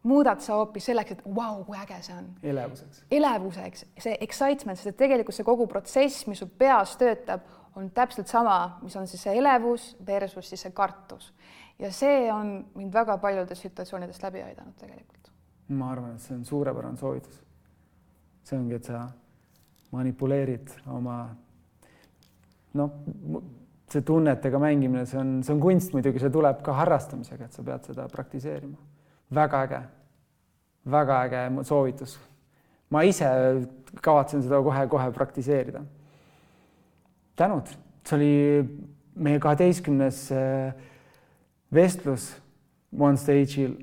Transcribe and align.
muudad 0.08 0.42
sa 0.42 0.56
hoopis 0.58 0.88
selleks, 0.90 1.14
et 1.14 1.24
vau 1.24 1.58
wow,, 1.58 1.64
kui 1.66 1.78
äge 1.78 1.98
see 2.02 2.16
on. 2.16 2.28
elevuseks. 2.42 3.04
elevuseks, 3.10 3.84
see 4.02 4.16
excitement, 4.24 4.78
sest 4.78 4.94
et 4.94 4.98
tegelikult 5.04 5.36
see 5.36 5.46
kogu 5.46 5.66
protsess, 5.70 6.26
mis 6.30 6.42
su 6.42 6.48
peas 6.58 6.96
töötab, 7.00 7.46
on 7.78 7.88
täpselt 7.94 8.28
sama, 8.28 8.78
mis 8.82 8.96
on 9.00 9.06
siis 9.08 9.22
see 9.24 9.36
elevus 9.38 9.92
versus 10.06 10.48
siis 10.48 10.66
see 10.66 10.74
kartus. 10.76 11.32
ja 11.78 11.92
see 11.92 12.32
on 12.32 12.58
mind 12.74 12.92
väga 12.94 13.16
paljudest 13.18 13.62
situatsioonidest 13.62 14.22
läbi 14.22 14.42
aidanud 14.42 14.74
tegelikult. 14.78 15.30
ma 15.68 15.92
arvan, 15.92 16.14
et 16.14 16.20
see 16.20 16.36
on 16.36 16.44
suurepärane 16.44 16.96
soovitus. 16.96 17.42
see 18.44 18.58
ongi, 18.58 18.74
et 18.74 18.84
sa 18.84 19.06
manipuleerid 19.92 20.74
oma 20.90 21.16
noh, 22.74 22.90
see 23.92 24.04
tunnetega 24.06 24.58
mängimine, 24.62 25.04
see 25.08 25.20
on, 25.20 25.32
see 25.44 25.54
on 25.54 25.60
kunst 25.62 25.94
muidugi, 25.96 26.20
see 26.22 26.32
tuleb 26.32 26.62
ka 26.64 26.74
harrastamisega, 26.80 27.48
et 27.48 27.56
sa 27.56 27.64
pead 27.66 27.88
seda 27.90 28.06
praktiseerima. 28.12 28.76
väga 29.32 29.62
äge, 29.66 29.80
väga 30.90 31.22
äge 31.26 31.64
soovitus. 31.68 32.18
ma 32.90 33.02
ise 33.08 33.28
kavatsen 34.00 34.42
seda 34.42 34.62
kohe-kohe 34.62 35.10
praktiseerida. 35.12 35.84
tänud, 37.36 37.68
see 38.04 38.16
oli 38.16 38.34
meie 39.14 39.40
kaheteistkümnes 39.40 40.30
äh, 40.32 40.72
vestlus 41.72 42.32
One 42.98 43.16
Stage'il 43.16 43.76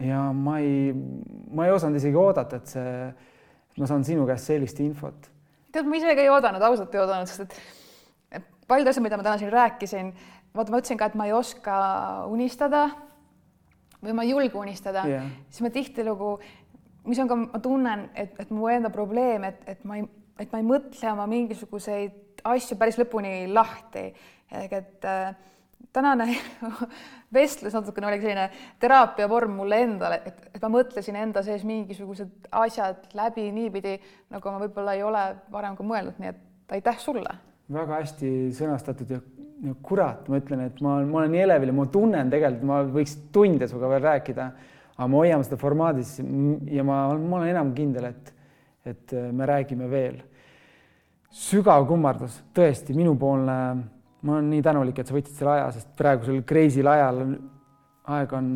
ja 0.00 0.30
ma 0.32 0.58
ei, 0.60 0.92
ma 1.52 1.66
ei 1.66 1.72
osanud 1.72 1.96
isegi 2.00 2.16
oodata, 2.16 2.60
et 2.60 2.72
see, 2.72 2.94
ma 3.80 3.88
saan 3.88 4.04
sinu 4.04 4.26
käest 4.28 4.48
sellist 4.48 4.80
infot. 4.84 5.28
tead, 5.72 5.86
ma 5.86 5.96
ise 5.96 6.14
ka 6.16 6.24
ei 6.24 6.32
oodanud, 6.32 6.64
ausalt 6.64 6.94
ei 6.94 7.02
oodanud, 7.02 7.28
sest 7.30 7.46
et 7.46 7.79
paljud 8.70 8.90
asjad, 8.90 9.04
mida 9.04 9.18
ma 9.18 9.26
täna 9.26 9.38
siin 9.40 9.52
rääkisin, 9.52 10.10
vaata, 10.54 10.72
ma 10.72 10.80
ütlesin 10.80 10.98
ka, 11.00 11.10
et 11.10 11.18
ma 11.18 11.26
ei 11.28 11.34
oska 11.34 11.76
unistada 12.30 12.86
või 14.00 14.14
ma 14.16 14.24
ei 14.24 14.32
julge 14.32 14.58
unistada 14.58 15.04
yeah., 15.08 15.28
siis 15.50 15.64
ma 15.64 15.72
tihtilugu, 15.74 16.32
mis 17.10 17.20
on 17.22 17.30
ka, 17.30 17.38
ma 17.42 17.60
tunnen, 17.62 18.08
et, 18.14 18.34
et 18.40 18.50
mu 18.54 18.70
enda 18.72 18.92
probleem, 18.94 19.44
et, 19.50 19.62
et 19.68 19.84
ma 19.88 20.00
ei, 20.00 20.06
et 20.40 20.52
ma 20.52 20.62
ei 20.62 20.66
mõtle 20.66 21.12
oma 21.12 21.26
mingisuguseid 21.30 22.42
asju 22.48 22.78
päris 22.80 22.96
lõpuni 23.00 23.50
lahti. 23.52 24.06
ehk 24.50 24.72
et 24.72 25.04
äh, 25.06 25.34
tänane 25.92 26.30
vestlus 27.36 27.74
natukene 27.76 28.08
oligi 28.08 28.26
selline 28.28 28.48
teraapia 28.80 29.28
vorm 29.28 29.58
mulle 29.60 29.82
endale, 29.84 30.22
et, 30.26 30.40
et 30.54 30.62
ma 30.62 30.72
mõtlesin 30.78 31.18
enda 31.20 31.42
sees 31.46 31.66
mingisugused 31.68 32.48
asjad 32.62 33.10
läbi 33.18 33.50
niipidi, 33.52 33.98
nagu 34.30 34.54
ma 34.54 34.64
võib-olla 34.64 34.96
ei 34.96 35.04
ole 35.06 35.24
varem 35.52 35.76
ka 35.76 35.86
mõelnud, 35.86 36.18
nii 36.22 36.32
et 36.32 36.76
aitäh 36.78 36.98
sulle 37.02 37.49
väga 37.70 38.00
hästi 38.00 38.30
sõnastatud 38.56 39.12
ja, 39.14 39.20
ja 39.66 39.76
kurat, 39.84 40.26
ma 40.30 40.40
ütlen, 40.40 40.64
et 40.66 40.80
ma, 40.84 40.98
ma 41.06 41.22
olen 41.22 41.34
nii 41.34 41.44
elevil 41.44 41.72
ja 41.72 41.76
ma 41.76 41.86
tunnen 41.92 42.32
tegelikult, 42.32 42.66
ma 42.66 42.80
võiks 42.98 43.16
tunde 43.34 43.68
sinuga 43.70 43.92
veel 43.94 44.04
rääkida, 44.06 44.48
aga 44.96 45.08
me 45.10 45.20
hoiame 45.20 45.46
seda 45.46 45.60
formaadis 45.60 46.16
ja 46.20 46.84
ma, 46.86 47.02
ma 47.14 47.40
olen 47.40 47.52
enam 47.52 47.72
kindel, 47.76 48.10
et, 48.10 48.34
et 48.90 49.16
me 49.32 49.48
räägime 49.48 49.90
veel. 49.90 50.20
sügav 51.30 51.86
kummardus, 51.86 52.40
tõesti 52.56 52.94
minupoolne, 52.96 53.58
ma 54.26 54.36
olen 54.36 54.50
nii 54.50 54.64
tänulik, 54.66 54.98
et 54.98 55.06
sa 55.06 55.14
võtsid 55.14 55.36
selle 55.36 55.54
aja, 55.58 55.70
sest 55.76 55.92
praegusel 55.98 56.42
crazy'l 56.46 56.90
ajal 56.90 57.22
aeg 58.10 58.32
on 58.34 58.48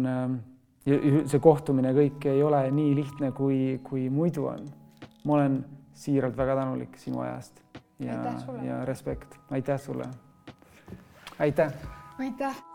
ja 0.84 0.98
see 1.30 1.40
kohtumine 1.40 1.94
kõik 1.96 2.26
ei 2.28 2.42
ole 2.44 2.64
nii 2.74 2.96
lihtne, 2.98 3.30
kui, 3.36 3.78
kui 3.86 4.08
muidu 4.12 4.48
on. 4.50 4.66
ma 5.24 5.38
olen 5.38 5.60
siiralt 5.96 6.36
väga 6.36 6.58
tänulik 6.58 6.98
sinu 7.00 7.22
aja 7.22 7.38
eest 7.38 7.62
ja, 8.04 8.14
ja 8.62 8.84
respekt, 8.84 9.40
aitäh 9.50 9.80
sulle. 9.80 10.04
aitäh. 11.38 11.72
aitäh 12.18 12.73